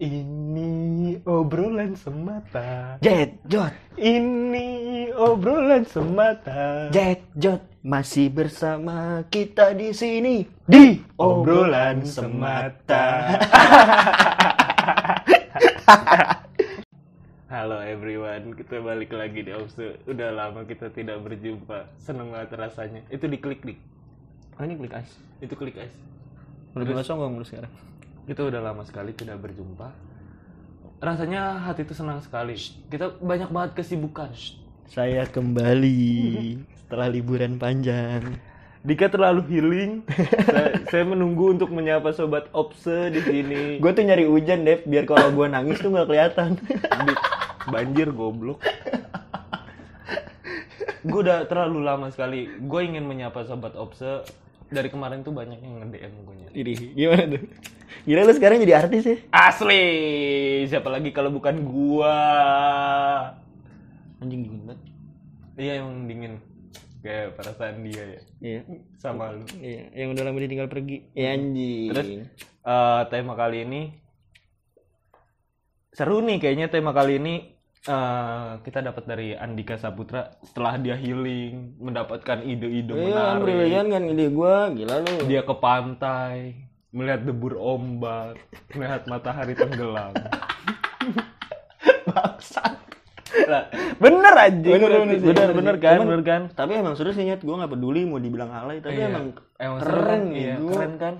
[0.00, 2.96] Ini obrolan semata.
[3.04, 3.68] Jet Jot,
[4.00, 6.88] Ini obrolan semata.
[6.88, 13.36] Jet Jot masih bersama kita di sini Di obrolan semata.
[17.52, 20.00] Halo everyone, kita balik lagi di Opsu.
[20.08, 21.92] Udah lama kita tidak berjumpa.
[22.00, 23.04] Seneng banget rasanya.
[23.12, 23.76] Itu diklik dik.
[24.56, 25.20] Oh ini klik ice.
[25.44, 25.92] Itu klik guys.
[26.72, 27.68] Udah mulai songong lu sekarang.
[28.30, 29.90] Kita udah lama sekali tidak berjumpa.
[31.02, 32.54] Rasanya hati itu senang sekali.
[32.86, 34.30] Kita banyak banget kesibukan.
[34.86, 38.38] Saya kembali setelah liburan panjang.
[38.86, 40.06] Dika terlalu healing.
[40.46, 43.62] saya, saya menunggu untuk menyapa sobat Opse di sini.
[43.82, 46.54] Gue tuh nyari hujan deh, biar kalau gue nangis tuh nggak kelihatan.
[47.66, 48.62] Banjir goblok.
[51.02, 52.46] Gue udah terlalu lama sekali.
[52.62, 54.22] Gue ingin menyapa sobat Opse.
[54.70, 56.34] Dari kemarin tuh banyak yang nge-DM gue.
[56.50, 57.42] Ini gimana tuh?
[58.06, 59.16] Gila lu sekarang jadi artis ya?
[59.34, 59.84] Asli,
[60.70, 62.16] siapa lagi kalau bukan gua?
[64.22, 64.80] Anjing dingin banget.
[65.58, 66.34] Iya emang dingin.
[67.02, 68.20] Kayak perasaan dia ya.
[68.40, 68.60] Iya.
[68.96, 69.44] Sama lu.
[69.58, 71.10] Iya, yang udah lama ditinggal pergi.
[71.12, 71.90] Ya anjing.
[71.92, 72.08] Terus
[72.64, 73.82] eh, tema kali ini
[75.90, 81.78] seru nih kayaknya tema kali ini eh, kita dapat dari Andika Saputra setelah dia healing
[81.78, 83.42] mendapatkan ide-ide Iya, menarik.
[83.42, 85.14] brilian kan ide gua, gila lu.
[85.24, 88.36] Dia ke pantai melihat debur ombak,
[88.70, 90.12] melihat matahari tenggelam.
[92.02, 92.76] Bangsat.
[93.46, 94.58] Lah, bener aja.
[94.68, 96.42] Bener, bener bener, bener bener kan, Cuman- bener kan.
[96.50, 99.08] Tapi emang seru sih nyet, gua nggak peduli mau dibilang alay, tapi Iya.
[99.08, 99.24] emang
[99.56, 100.72] Emang keren nih, Iya, gua.
[100.74, 101.14] keren kan.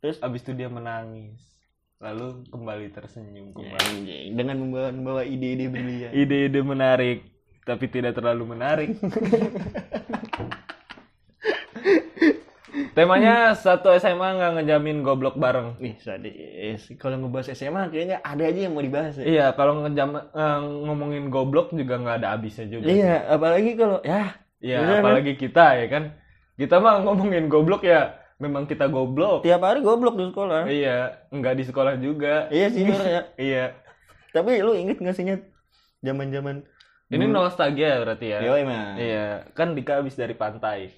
[0.00, 1.38] Terus Abis itu dia menangis,
[2.00, 4.32] lalu kembali tersenyum Ya, kembali.
[4.32, 6.10] dengan membawa membawa ide-ide brilian.
[6.10, 7.28] ide-ide menarik
[7.62, 8.96] tapi tidak terlalu menarik
[12.90, 16.88] temanya satu SMA nggak ngejamin goblok bareng Nih, sadis.
[16.96, 19.24] Kalau ngebahas SMA kayaknya ada aja yang mau dibahas ya.
[19.24, 24.40] iya kalau ngejam eh, ngomongin goblok juga nggak ada habisnya juga Iya, apalagi kalau ya
[24.56, 26.04] Iya, Bener, apalagi kita ya kan
[26.54, 30.64] kita mah ngomongin goblok ya memang kita goblok tiap hari goblok di sekolah.
[30.66, 33.22] iya nggak di sekolah juga Iya sih, ya.
[33.36, 33.64] iya
[34.32, 35.44] Tapi lu inget gak sih nyet
[36.00, 36.64] zaman-zaman
[37.10, 38.94] ini nostalgia berarti ya Yo emang.
[38.94, 40.94] Iya, kan Dika habis dari pantai.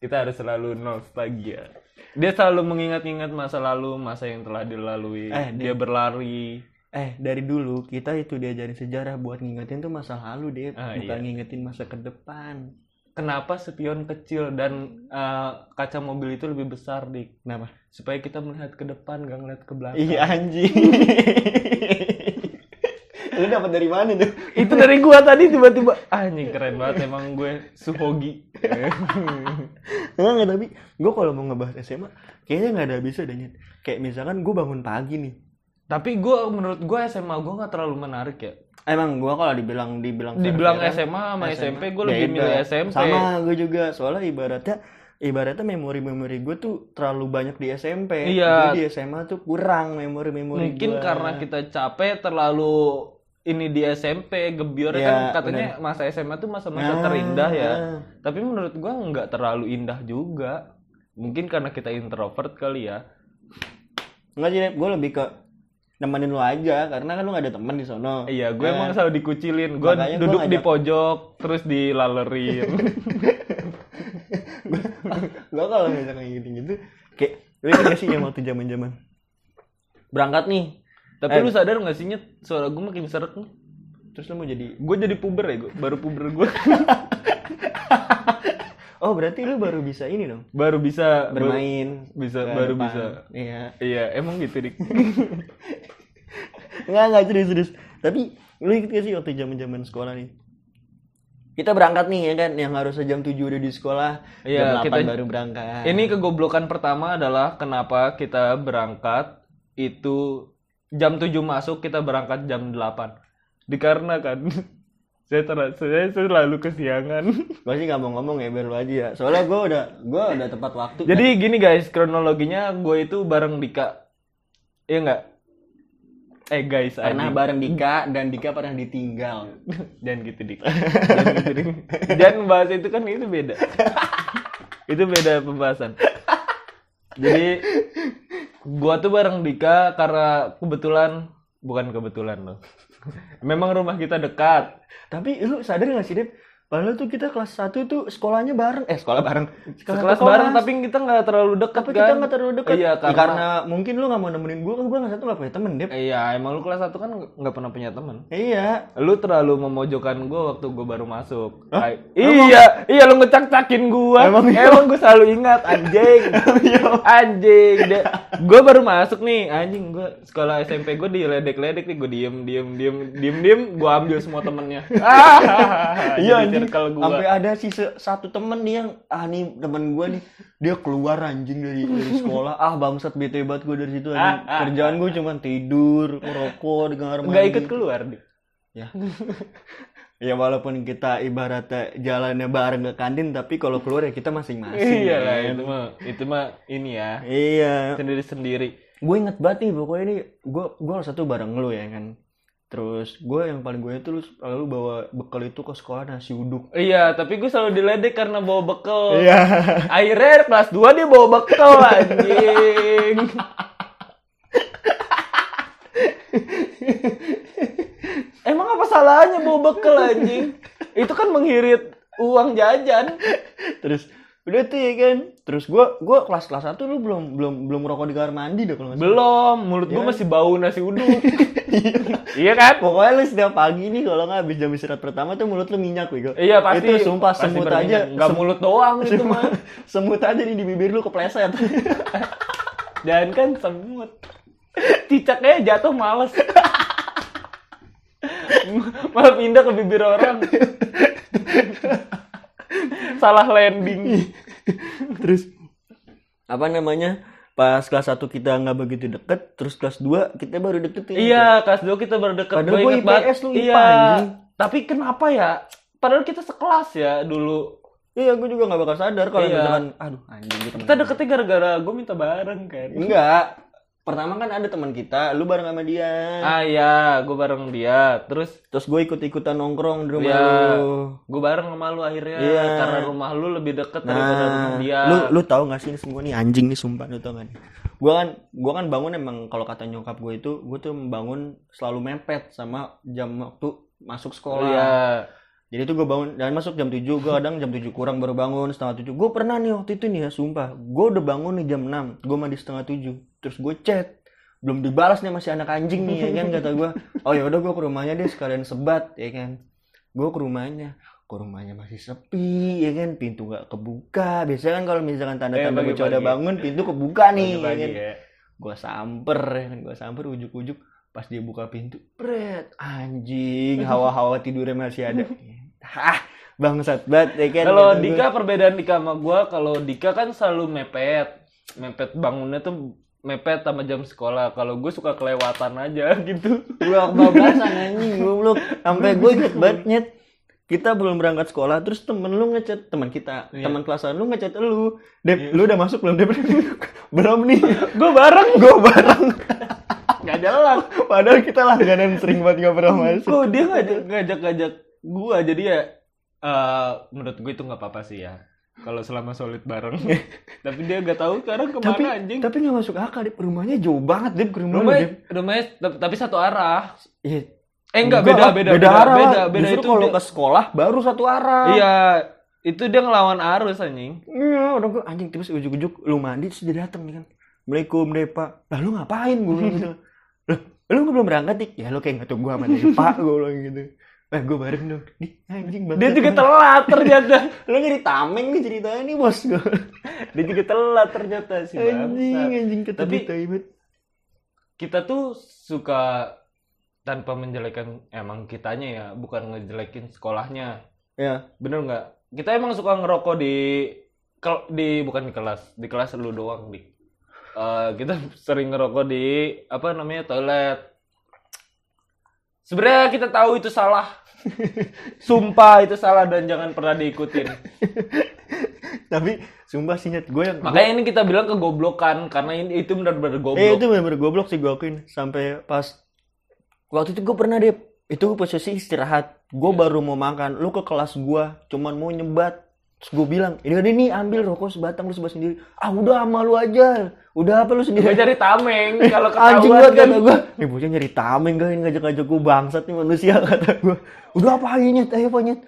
[0.00, 1.68] Kita harus selalu nostalgia.
[2.16, 5.28] Dia selalu mengingat-ingat masa lalu, masa yang telah dilalui.
[5.28, 6.64] Eh, dia berlari.
[6.88, 11.04] Eh, dari dulu kita itu diajarin sejarah buat ngingetin tuh masa lalu, deh, Ah, bukan
[11.12, 11.22] iya.
[11.22, 12.72] ngingetin masa ke depan.
[13.10, 17.42] Kenapa spion kecil dan eh, kaca mobil itu lebih besar, Dik?
[17.42, 17.68] Kenapa?
[17.90, 19.98] Supaya kita melihat ke depan, gak ngeliat ke belakang.
[19.98, 20.74] Iya anjing.
[23.40, 24.30] Lu dapat dari mana tuh?
[24.52, 25.96] Itu dari gua tadi tiba-tiba.
[26.12, 28.44] Ah, anjing keren banget emang gue suhogi.
[30.20, 32.12] Enggak, enggak, tapi gue kalau mau ngebahas SMA,
[32.44, 33.52] kayaknya nggak ada deh, Nyet.
[33.80, 35.32] Kayak misalkan gue bangun pagi nih.
[35.90, 38.54] Tapi gua menurut gua SMA gua nggak terlalu menarik ya.
[38.88, 42.34] Emang gue kalau dibilang dibilang Dibilang SMA sama SMA, SMP, gue lebih beda.
[42.34, 42.92] milih SMP.
[42.96, 44.76] Sama gue juga, soalnya ibaratnya
[45.20, 48.32] ibaratnya memori-memori gue tuh terlalu banyak di SMP.
[48.32, 48.72] Iya.
[48.72, 51.02] Gue di SMA tuh kurang memori-memori mungkin gua.
[51.04, 53.04] karena kita capek terlalu
[53.40, 58.00] ini di SMP gebiar Iya, kan katanya masa SMA tuh masa-masa Nah, terindah ya nah.
[58.20, 60.76] tapi menurut gua nggak terlalu indah juga
[61.16, 63.08] mungkin karena kita introvert kali ya
[64.36, 65.24] Enggak sih, gue lebih ke
[66.00, 68.24] nemenin lu aja karena kan lu gak ada teman di sono.
[68.26, 69.76] iya gue Nah, emang selalu dikucilin.
[69.76, 72.68] Gue Makanya gua duduk di ngajak- pojok terus dilalerin.
[75.50, 76.72] Gua kalau misalnya kayak gitu-gitu
[77.14, 78.90] kayak ingat gak sih yang waktu zaman-zaman?
[80.08, 80.64] Berangkat nih.
[81.18, 81.42] Tapi Eh.
[81.42, 82.22] lu sadar nggak sih nyet?
[82.40, 83.48] Suara gue makin seret nih.
[84.10, 86.48] Terus lu mau jadi gue jadi puber ya gue baru puber gue
[89.00, 90.44] oh berarti lu baru bisa ini dong?
[90.50, 92.84] Baru bisa baru- bermain bisa ke baru depan.
[92.86, 93.04] bisa.
[93.30, 93.62] Iya.
[93.78, 94.76] Iya emang gitu dik.
[96.86, 97.70] Nggak nggak serius serius.
[97.98, 98.20] Tapi
[98.60, 100.28] lu inget gak sih waktu zaman zaman sekolah nih?
[101.52, 102.50] Kita berangkat nih ya kan?
[102.54, 104.12] Yang harusnya jam 7 udah di sekolah
[104.42, 105.82] Iya, jam 8 kita- baru berangkat.
[105.84, 109.44] Ini kegoblokan pertama adalah kenapa kita berangkat
[109.74, 110.48] itu
[110.88, 113.18] jam 7 masuk kita berangkat jam 8.
[113.66, 114.38] Dikarenakan
[115.30, 117.24] saya ter- saya selalu kesiangan.
[117.64, 120.48] gue sih nggak mau ngomong ya biar lu aja ya soalnya gue udah gue udah
[120.50, 124.10] tepat waktu Jadi gini guys, kronologinya gue itu bareng Dika.
[124.90, 125.20] Iya enggak?
[126.50, 127.38] Eh guys, pernah anjing.
[127.38, 129.54] bareng Dika dan Dika pernah ditinggal
[130.04, 130.60] jangan gitu Dik.
[130.66, 131.62] Jangan gitu.
[132.18, 133.54] Jangan bahas itu kan itu beda.
[134.92, 135.94] itu beda pembahasan.
[137.14, 137.62] Jadi
[138.66, 141.30] gua tuh bareng Dika karena kebetulan
[141.62, 142.58] bukan kebetulan loh.
[143.40, 144.76] Memang rumah kita dekat.
[145.10, 146.30] tapi lu sadar gak sih Dep
[146.70, 148.86] Padahal tuh kita kelas 1 tuh sekolahnya bareng.
[148.86, 149.50] Eh, sekolah bareng.
[149.74, 151.98] Sekelas bareng tapi kita nggak terlalu dekat tapi kan.
[151.98, 152.74] kita nggak terlalu dekat.
[152.78, 155.40] Iya, Ya, karena, karena mungkin lu nggak mau nemenin gua kan gua kelas satu nggak
[155.42, 155.90] punya temen, Dep.
[155.90, 158.16] Iya, emang lu kelas 1 kan nggak pernah punya teman.
[158.30, 158.86] Iya.
[159.02, 161.50] Lu terlalu memojokkan gua waktu gua baru masuk.
[161.74, 164.30] Ay- iya, iya lu ngecak-cakin gua.
[164.30, 164.86] Emang Emang, iya?
[164.86, 166.22] gua selalu ingat anjing.
[167.18, 167.76] anjing.
[167.90, 168.02] Dia,
[168.46, 172.96] gua baru masuk nih, anjing gua sekolah SMP gua diledek-ledek nih, gua diem diem diem
[173.10, 174.86] diem diem, gua ambil semua temennya.
[175.02, 176.59] Ah, Iya anjing.
[176.62, 177.02] Circle gua.
[177.06, 180.22] Sampai ada sih se- satu temen nih yang ah nih temen gua nih
[180.58, 182.54] dia keluar anjing dari dari sekolah.
[182.56, 184.38] Ah bangsat bete banget gua dari situ anjing.
[184.42, 187.30] Ah, ah, Kerjaan gua cuma tidur, ngerokok di kamar mandi.
[187.32, 188.22] Nggak ikut keluar deh.
[188.70, 188.86] Ya.
[190.20, 195.08] ya walaupun kita ibaratnya jalannya bareng ke kantin tapi kalau keluar ya kita masing-masing.
[195.08, 195.48] Iya lah men.
[195.56, 197.76] itu mah itu mah ini ya Iya.
[197.96, 198.68] sendiri sendiri.
[199.00, 202.20] Gue inget banget nih pokoknya nih gue gue satu bareng lu ya kan.
[202.70, 206.70] Terus gue yang paling gue itu lu lalu bawa bekal itu ke sekolah nasi uduk.
[206.70, 209.18] Iya, tapi gue selalu diledek karena bawa bekal.
[209.18, 209.42] Iya.
[209.90, 213.16] Akhirnya kelas 2 dia bawa bekal anjing.
[218.46, 220.54] Emang apa salahnya bawa bekal anjing?
[220.94, 221.90] Itu kan menghirit
[222.22, 223.18] uang jajan.
[223.82, 224.06] Terus
[224.48, 225.16] udah tuh ya kan.
[225.44, 228.76] Terus gue gue kelas kelas satu lu belum belum belum rokok di kamar mandi deh
[228.78, 228.96] kalau.
[228.96, 231.04] Belum, mulut gue masih bau nasi uduk.
[232.40, 232.80] iya kan?
[232.80, 236.08] Pokoknya lu setiap pagi nih kalau nggak habis jam istirahat pertama tuh mulut lu minyak
[236.10, 236.32] wego.
[236.34, 236.88] Iya pasti.
[236.88, 237.84] Itu sumpah pasti semut berminyak.
[237.86, 237.98] aja.
[238.16, 239.42] Nggak Sem- mulut doang itu mah.
[239.92, 241.52] semut aja nih di bibir lu kepleset.
[243.06, 244.10] Jangan kan semut.
[245.08, 246.32] Cicaknya jatuh males.
[249.12, 250.36] Malah pindah ke bibir orang.
[253.22, 254.30] Salah landing.
[255.20, 255.48] terus
[256.46, 257.22] apa namanya?
[257.54, 261.12] Pas kelas 1 kita nggak begitu deket, terus kelas 2 kita baru deket.
[261.12, 262.56] Iya, kelas 2 kita baru deket.
[262.56, 263.04] Padahal banget.
[263.04, 263.84] IPS, lu IPA, Iya.
[264.56, 265.50] Tapi kenapa ya?
[266.00, 267.76] Padahal kita sekelas ya dulu.
[268.16, 269.56] Iya, gue juga nggak bakal sadar kalau Iya.
[269.60, 270.76] misalkan, aduh anjing gitu.
[270.80, 272.88] Kita deketnya gara-gara gue minta bareng kan.
[272.96, 273.44] Enggak.
[274.00, 276.40] Pertama kan ada teman kita, lu bareng sama dia.
[276.40, 278.24] Ah iya, gue bareng dia.
[278.24, 280.40] Terus Terus gue ikut-ikutan nongkrong di rumah Iya.
[280.72, 280.94] lu.
[281.20, 282.64] gue bareng sama lu akhirnya Iya.
[282.80, 285.00] karena rumah lu lebih deket daripada rumah Nah, dia.
[285.04, 287.56] lu lu tahu gak sih ini semua nih anjing nih sumpah lu tau gak nih?
[287.96, 291.98] Gua kan gua kan bangun emang kalau kata nyokap gue itu gue tuh bangun selalu
[292.02, 293.68] mepet sama jam waktu
[294.00, 294.64] masuk sekolah.
[294.64, 294.90] Iya.
[295.70, 298.68] Jadi tuh gue bangun dan masuk jam 7, gue kadang jam 7 kurang baru bangun
[298.68, 299.14] setengah 7.
[299.14, 302.36] Gue pernah nih waktu itu nih ya sumpah, gue udah bangun nih jam 6, gue
[302.36, 302.98] mandi setengah 7.
[303.38, 304.18] Terus gue chat,
[304.58, 306.88] belum dibalas nih masih anak anjing nih ya kan kata gue.
[307.22, 309.62] Oh ya udah gue ke rumahnya deh sekalian sebat ya kan.
[310.10, 314.42] Gue ke rumahnya, ke rumahnya masih sepi ya kan, pintu gak kebuka.
[314.42, 316.26] Biasanya kan kalau misalkan tanda-tanda Eh, bocah udah pagi-pagi.
[316.26, 317.90] bangun, pintu kebuka nih ya Pagi-pagi kan.
[317.94, 318.12] ya.
[318.58, 320.78] Gue samper ya kan, gue samper ujuk-ujuk.
[321.10, 325.24] Pas dia buka pintu, bret, anjing, hawa-hawa tidurnya masih ada.
[325.82, 326.18] Hah,
[326.54, 327.64] bangsat banget ya kan.
[327.66, 327.98] Kalau gua.
[327.98, 331.28] Dika perbedaan Dika sama gua, kalau Dika kan selalu mepet.
[331.72, 334.52] Mepet bangunnya tuh mepet sama jam sekolah.
[334.52, 336.64] Kalau gue suka kelewatan aja gitu.
[336.78, 338.58] gua kebablasan anjing goblok.
[338.80, 340.06] Sampai gue inget banget nyet.
[340.66, 343.66] Kita belum berangkat sekolah terus temen lu ngechat teman kita, Iya.
[343.66, 345.02] teman kelasan lu ngechat lu.
[345.20, 346.30] Dep, lu udah masuk belum Dep?
[347.16, 347.58] belum nih.
[347.90, 349.22] gue bareng, Gue bareng.
[350.20, 350.78] nggak jalan.
[351.10, 353.26] Padahal kita langganan sering banget pernah masuk.
[353.26, 355.78] Kok dia ngajak ngajak-ngajak gua jadi ya
[356.40, 358.40] eh menurut gue itu nggak apa-apa sih ya.
[358.80, 360.00] Kalau selama solid bareng.
[360.64, 362.40] Tapi dia nggak tahu sekarang ke mana Tapi anjing.
[362.40, 363.36] tapi gak masuk akal Dep.
[363.36, 365.12] Rumahnya jauh banget rumah lu, Rumahnya, Dep.
[365.28, 366.96] rumahnya tap- tapi satu arah.
[367.20, 367.44] Iya.
[367.90, 369.16] Eh enggak, beda, beda, beda, beda, arah.
[369.18, 371.66] beda, beda Justru itu kalau dia- ke sekolah baru satu arah.
[371.74, 371.94] Iya,
[372.62, 374.12] itu dia ngelawan arus anjing.
[374.24, 377.24] Iya, udah gue anjing terus ujuk-ujuk lu mandi terus dia datang nih kan.
[377.60, 378.44] Assalamualaikum Depa.
[378.64, 379.92] Lah lu ngapain gue bilang gitu.
[380.48, 380.58] Lah
[380.88, 381.72] lu belum berangkat dik?
[381.76, 383.80] Ya lu kayak nggak tunggu sama Depa gue bilang gitu.
[384.30, 385.02] Eh gue bareng dong.
[385.18, 386.00] Di anjing banget.
[386.06, 387.36] Dia juga telat ternyata.
[387.66, 389.58] Lu nyari tameng nih ceritanya nih bos gue.
[390.38, 392.60] Dia juga telat ternyata sih anjing bangsat.
[392.62, 393.64] anjing Tapi- ibet.
[394.78, 396.32] Kita tuh suka
[397.02, 400.86] tanpa menjelekan emang kitanya ya, bukan ngejelekin sekolahnya.
[401.18, 401.50] Ya.
[401.58, 402.04] Bener nggak?
[402.30, 403.54] Kita emang suka ngerokok di
[404.70, 406.80] di bukan di kelas, di kelas lu doang di.
[407.58, 409.24] Eh, kita sering ngerokok di
[409.66, 410.89] apa namanya toilet.
[412.70, 414.14] Sebenarnya kita tahu itu salah.
[415.26, 417.50] Sumpah itu salah dan jangan pernah diikutin.
[419.10, 423.42] Tapi sumpah sih nyet gue yang Makanya ini kita bilang kegoblokan karena ini itu benar-benar
[423.42, 423.58] goblok.
[423.58, 425.98] Eh itu bener-bener goblok sih gue akuin Sampai pas
[426.90, 427.74] Waktu itu gue pernah deh
[428.06, 432.69] Itu posisi istirahat Gue baru mau makan Lu ke kelas gue Cuman mau nyebat
[433.00, 435.56] Terus gue bilang Ini ini ambil rokok sebatang lu sebat sendiri.
[435.74, 437.08] Ah udah sama lu aja.
[437.32, 440.06] Udah apa lu Gue sendiri cari tameng kalau Anjing ketahuan banget kan.
[440.06, 443.96] kata gue Nih bocah nyari tameng gak ini ngajak-ngajak gue bangsat nih manusia kata gue
[444.36, 445.08] Udah apa nyet?
[445.10, 445.60] Ayo apa nyet?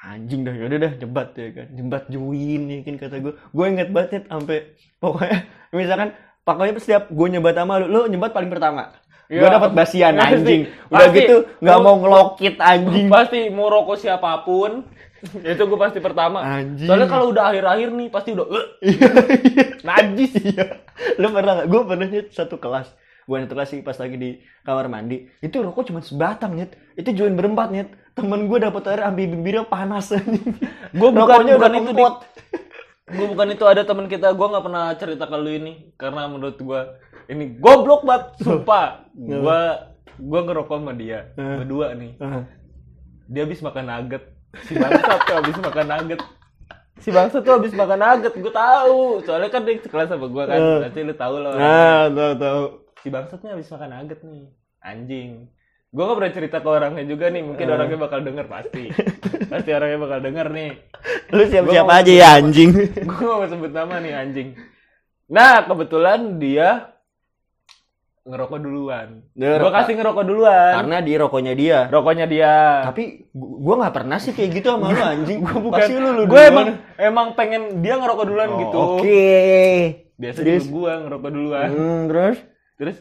[0.00, 1.66] Anjing dah yaudah dah nyebat ya kan.
[1.70, 4.58] Nyebat join ya kan kata gue gue inget banget sampai
[4.96, 5.38] pokoknya
[5.76, 6.08] misalkan
[6.40, 8.94] pokoknya setiap gue nyebat sama lu lu nyebat paling pertama.
[9.26, 9.46] Gue Iya.
[9.52, 10.34] dapat basian Pasti.
[10.36, 10.62] anjing.
[10.88, 11.16] Udah Pasti.
[11.18, 13.06] gitu nggak mau ngelokit anjing.
[13.06, 14.86] pasti mau rokok siapa pun
[15.52, 16.40] itu gue pasti pertama.
[16.40, 16.88] Anjing.
[16.88, 18.66] soalnya kalau udah akhir-akhir nih pasti udah "Eh,
[19.88, 20.32] najis.
[20.36, 20.66] Iya.
[21.16, 21.68] Lu pernah nggak?
[21.68, 22.88] Gue pernah Nyet, satu kelas.
[23.24, 25.28] Gue satu kelas sih pas lagi di kamar mandi.
[25.38, 26.74] Itu rokok cuma sebatang nyet.
[26.94, 27.88] Itu join berempat nyet.
[28.10, 30.10] Temen gue dapet air ambil bibirnya panas
[30.98, 32.14] gue bukan Rokoknya bukan udah itu kempot.
[33.10, 34.32] gue bukan itu ada teman kita.
[34.32, 36.80] Gue nggak pernah cerita ke lu ini karena menurut gue
[37.28, 39.06] ini goblok banget sumpah.
[39.14, 39.60] Gue
[40.16, 42.18] gue ngerokok sama dia berdua nih.
[43.30, 44.24] Dia habis makan nugget
[44.66, 46.20] si bangsat tuh habis makan nugget.
[47.00, 49.24] Si bangsat tuh habis makan nugget gue tahu.
[49.24, 51.52] Soalnya kan dia sekelas sama gue kan nanti lu tahu lah.
[51.56, 52.62] Nah tahu tahu.
[53.00, 54.44] Si bangsatnya habis makan nugget nih
[54.80, 55.30] anjing.
[55.90, 57.74] Gue gak pernah cerita ke orangnya juga nih mungkin Hmm.
[57.74, 58.84] orangnya bakal denger pasti.
[59.50, 60.70] Pasti orangnya bakal denger nih.
[61.34, 62.70] Lu siap siap aja ya anjing.
[63.10, 64.48] Gue gak mau sebut nama nih anjing.
[65.26, 66.94] Nah kebetulan dia
[68.30, 69.08] ngerokok duluan.
[69.34, 70.72] Gue kasih ngerokok duluan.
[70.78, 71.78] Karena di rokoknya dia.
[71.86, 72.54] Rokoknya dia.
[72.86, 75.38] Tapi gu- gua nggak pernah sih kayak gitu sama lu anjing.
[75.46, 75.76] Gue bukan.
[75.76, 78.78] Pasti lu lu gue emang emang pengen dia ngerokok duluan Oh, gitu.
[78.96, 79.34] oke.
[80.14, 80.64] Biasa Terus?
[80.64, 81.68] gue ngerokok duluan.
[81.68, 82.38] Hmm, terus?
[82.76, 82.96] Terus?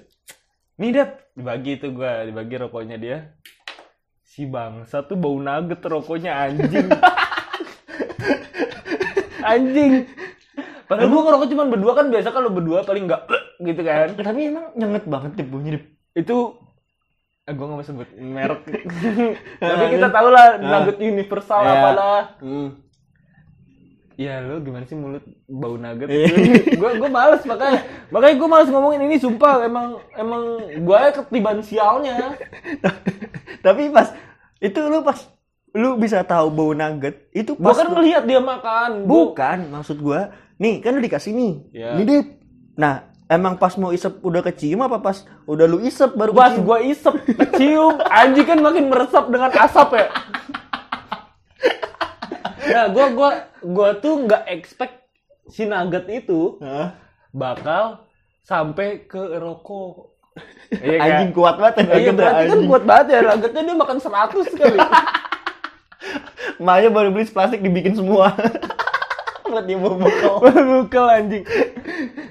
[0.75, 3.17] Nih dat dibagi itu gue dibagi rokoknya dia.
[4.21, 6.87] Si bangsa tuh bau nugget rokoknya anjing.
[9.41, 10.03] Anjing
[10.89, 13.29] padahal gue ngerokok cuma berdua kan biasa kalau berdua paling enggak
[13.61, 15.77] gitu kan tapi emang nyenget banget deh bunyi
[16.11, 16.37] itu
[17.45, 18.61] eh, gue gak mau sebut merek
[19.61, 21.71] tapi kita tahu lah nugget universal Ya.
[21.71, 22.69] apalah hmm.
[24.19, 26.11] Ya lu gimana sih mulut bau nugget?
[26.11, 26.27] Iya.
[26.75, 27.79] gue gue males makanya
[28.11, 30.43] makanya gue males ngomongin ini sumpah emang emang
[30.75, 32.35] gue ketiban sialnya.
[33.65, 34.11] tapi pas
[34.59, 35.15] itu lu pas
[35.71, 39.07] lu bisa tahu bau nugget itu pas kan lu- ngelihat dia makan.
[39.07, 41.95] Gua- bukan maksud gua nih kan lu dikasih nih Ya.
[41.95, 42.27] nih Dip
[42.75, 42.93] nah
[43.25, 46.65] emang pas mau isep udah kecium apa pas udah lu isep baru pas kecium?
[46.65, 47.15] gue isep
[47.55, 50.07] cium anjing kan makin meresap dengan asap ya.
[52.69, 54.93] Nah gue gua gua tuh nggak expect
[55.47, 56.57] si nugget itu
[57.31, 58.05] bakal
[58.41, 60.13] sampai ke rokok.
[60.71, 61.05] Iya kan?
[61.05, 64.59] anjing kuat banget Iya, ya, berarti kan anjing kuat banget ya nuggetnya dia makan 100
[64.59, 64.79] kali.
[66.63, 68.31] Makanya baru beli plastik dibikin semua
[69.49, 69.97] buat dia bau
[70.39, 71.43] Bukan anjing.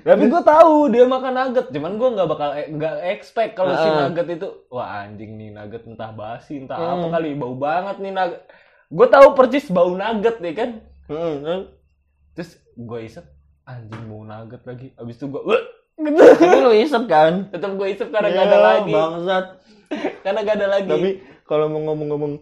[0.01, 3.85] Tapi gue tahu dia makan nugget, cuman gue nggak bakal eh, nggak expect kalau si
[3.85, 3.99] Heeh.
[4.01, 7.05] nugget itu wah anjing nih nugget entah basi entah Hmm.
[7.05, 8.41] apa kali bau banget nih nugget.
[8.89, 10.71] Gue tahu persis bau nugget ya kan.
[11.07, 11.61] Heeh.
[12.33, 13.27] Terus gue isep
[13.63, 14.89] anjing bau nugget lagi.
[14.97, 15.59] Abis itu gue gitu.
[16.41, 17.33] Tapi lu isep kan?
[17.51, 18.93] Tetap gue isep karena gak ada Ya, lagi.
[18.95, 19.47] Bangsat.
[20.25, 20.89] Karena gak ada lagi.
[20.89, 21.11] Tapi
[21.43, 22.33] kalau mau ngomong-ngomong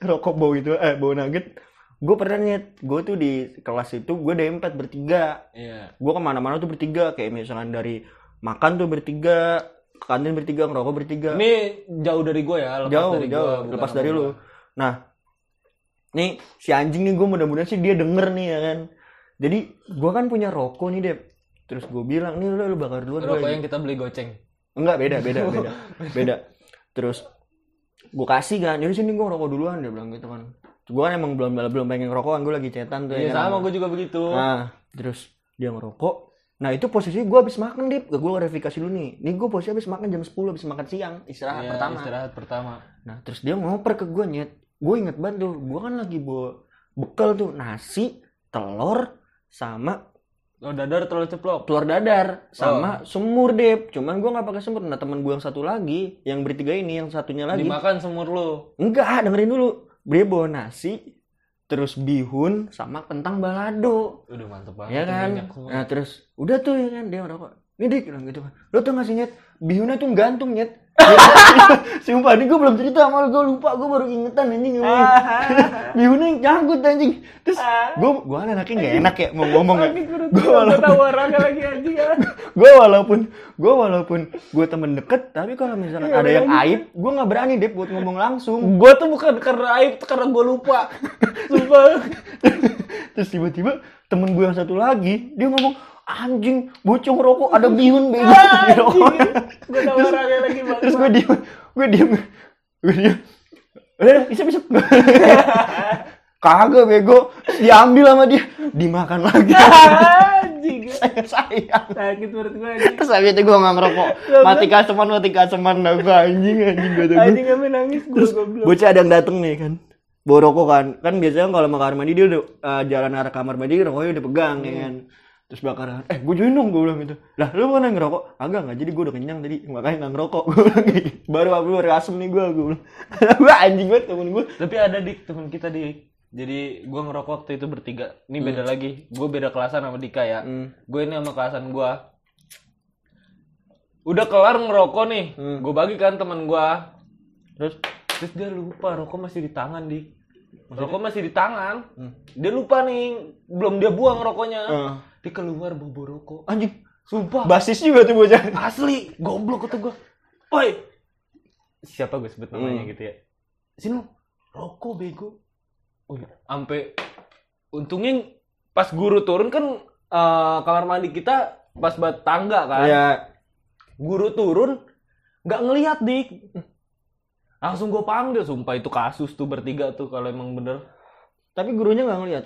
[0.00, 1.56] rokok bau itu, eh bau nugget,
[2.04, 3.32] gue pernah nyet, gue tuh di
[3.64, 5.48] kelas itu gue D4 bertiga.
[5.56, 5.96] Iya.
[5.96, 8.04] Gue ke mana-mana tuh bertiga, kayak misalkan dari
[8.44, 9.64] makan tuh bertiga,
[9.96, 11.30] ke kantin bertiga, ngerokok bertiga.
[11.32, 14.36] Ini jauh dari gue ya, lepas jauh, dari jauh, gua, lepas dari lu.
[14.76, 14.92] Nah,
[16.12, 16.30] nih
[16.60, 18.78] si anjing nih gue mudah-mudahan sih dia denger nih ya kan.
[19.40, 19.58] Jadi
[19.88, 21.18] gue kan punya rokok nih Dep.
[21.64, 23.24] Terus gue bilang nih lu, lu bakar duluan.
[23.24, 24.36] Rokok gua." yang kita beli goceng.
[24.76, 25.70] Enggak beda beda beda
[26.12, 26.34] beda.
[26.92, 27.24] Terus
[28.12, 30.52] gue kasih kan, jadi sini gue rokok duluan dia bilang gitu kan.
[30.84, 33.16] Gue kan emang belum belum pengen ngerokokan, gue lagi cetan tuh.
[33.16, 33.48] Iya ya kan.
[33.48, 34.20] sama gue juga begitu.
[34.20, 36.14] Nah, terus dia ngerokok.
[36.54, 39.10] Nah itu posisi gue habis makan dip, gue verifikasi dulu nih.
[39.18, 41.96] Nih gue posisi habis makan jam 10, habis makan siang, istirahat Iya, pertama.
[41.98, 42.72] Istirahat pertama.
[43.02, 44.50] Nah terus dia ngoper ke gue nyet.
[44.76, 46.48] Gue inget banget tuh, gue kan lagi bawa
[46.92, 50.12] bekal tuh nasi, telur, sama
[50.60, 51.68] Oh dadar terlalu ceplok.
[51.68, 52.56] telur dadar, Oh.
[52.56, 53.92] sama semur dep.
[53.92, 54.80] Cuman gue nggak pakai semur.
[54.80, 58.48] Nah temen gue yang satu lagi, yang bertiga ini, yang satunya lagi, Dimakan semur lu.
[58.76, 59.68] enggak dengerin dulu.
[60.04, 61.16] Dia bawa nasi,
[61.64, 64.28] terus bihun sama kentang balado.
[64.28, 64.92] Udah mantep banget.
[64.92, 65.28] ya kan
[65.72, 68.92] nah terus udah tuh ya kan dia ngerokok ini dik bilang gitu kan lo tuh
[68.94, 70.70] ngasih nyet bihunnya tuh gantung nyet
[72.06, 75.10] sumpah ini gue belum cerita sama lo gue lupa gue baru ingetan anjing ngomongin
[75.98, 77.58] bihunnya yang nyangkut anjing terus
[77.98, 79.88] gue gue kan anaknya gak enak ya mau ngomong ya
[80.30, 80.94] gue walaupun
[81.34, 82.14] lagi anjing ya.
[82.58, 83.18] gue walaupun
[83.58, 86.62] gue walaupun gue temen deket tapi kalau misalkan Iya, ada yang iya.
[86.62, 90.44] aib gue nggak berani deh buat ngomong langsung Gue tuh bukan karena aib, karena gue
[90.44, 90.90] lupa.
[91.50, 92.02] Sumpah.
[93.14, 93.78] terus tiba-tiba
[94.10, 95.74] temen gue yang satu lagi dia ngomong
[96.04, 98.32] anjing bocong rokok ada bihun bego
[98.76, 99.28] rokoknya."
[99.68, 100.78] Gue orangnya lagi bang.
[100.80, 101.32] terus gue diem
[101.74, 102.10] gue diem
[102.84, 103.16] gue diem.
[103.94, 104.64] Udah udah, isep isep.
[106.44, 107.32] Kagak bego.
[107.56, 108.44] Diambil sama dia.
[108.76, 109.52] Dimakan lagi.
[110.44, 110.92] Anjing.
[110.92, 111.86] saya sayang.
[111.92, 112.94] Sakit perut gue anjing.
[113.00, 114.08] terus itu gue nggak ngerokok.
[114.44, 118.98] Mati kaseman mati kaseman gue anjing anjing gue Anjing sampe nangis gue terus bocah ada
[119.00, 119.72] yang dateng nih kan.
[120.24, 120.86] Bawa rokok kan.
[121.00, 124.24] Kan biasanya kalau mau kamar mandi dia udah eh, jalan arah kamar mandi rokoknya udah
[124.28, 124.94] pegang ya kan
[125.54, 128.78] terus bakaran eh gue join dong gue bilang gitu lah lu mana ngerokok agak nggak
[128.82, 131.10] jadi gue udah kenyang tadi makanya nggak ngerokok gue bilang gitu.
[131.30, 132.82] baru aku baru asem nih gue gue bilang
[133.46, 136.10] gue anjing banget temen gue Tapi ada dik teman kita dik.
[136.34, 138.18] Jadi gua ngerokok waktu itu bertiga.
[138.26, 139.06] Ini beda lagi.
[139.06, 140.42] Gue beda kelasan sama Dika ya.
[140.42, 140.74] Hmm.
[140.90, 142.10] Gue ini sama kelasan gua.
[144.02, 145.26] Udah kelar ngerokok nih.
[145.38, 145.58] Hmm.
[145.62, 146.98] Gue bagi kan teman gua.
[147.54, 147.78] terus
[148.18, 150.10] Terus dia lupa rokok masih di tangan dik.
[150.74, 151.86] Rokok masih di tangan.
[151.94, 152.18] Hmm.
[152.34, 153.38] Dia lupa nih.
[153.46, 154.62] Belum dia buang rokoknya.
[154.66, 154.92] eh,
[155.24, 156.40] Dia keluar bobo rokok.
[156.44, 157.44] anjing Sumpah.
[157.44, 159.92] basis juga tuh bocah Asli, goblok kata gue.
[160.50, 160.68] Oi.
[161.82, 162.90] Siapa gue sebut namanya Hmm.
[162.90, 163.12] gitu ya.
[163.74, 164.00] Sini
[164.50, 165.28] rokok bego.
[166.04, 166.92] Oh, sampai
[167.70, 168.28] untungnya
[168.70, 171.36] pas guru turun kan eh, kamar mandi kita
[171.74, 172.84] pas buat tangga kan.
[172.84, 173.04] ya
[173.94, 174.80] Guru turun
[175.42, 176.28] nggak ngelihat dik.
[177.58, 180.84] Langsung gue panggil, sumpah itu kasus tuh bertiga tuh kalau emang bener.
[181.52, 182.44] tapi gurunya nggak ngeliat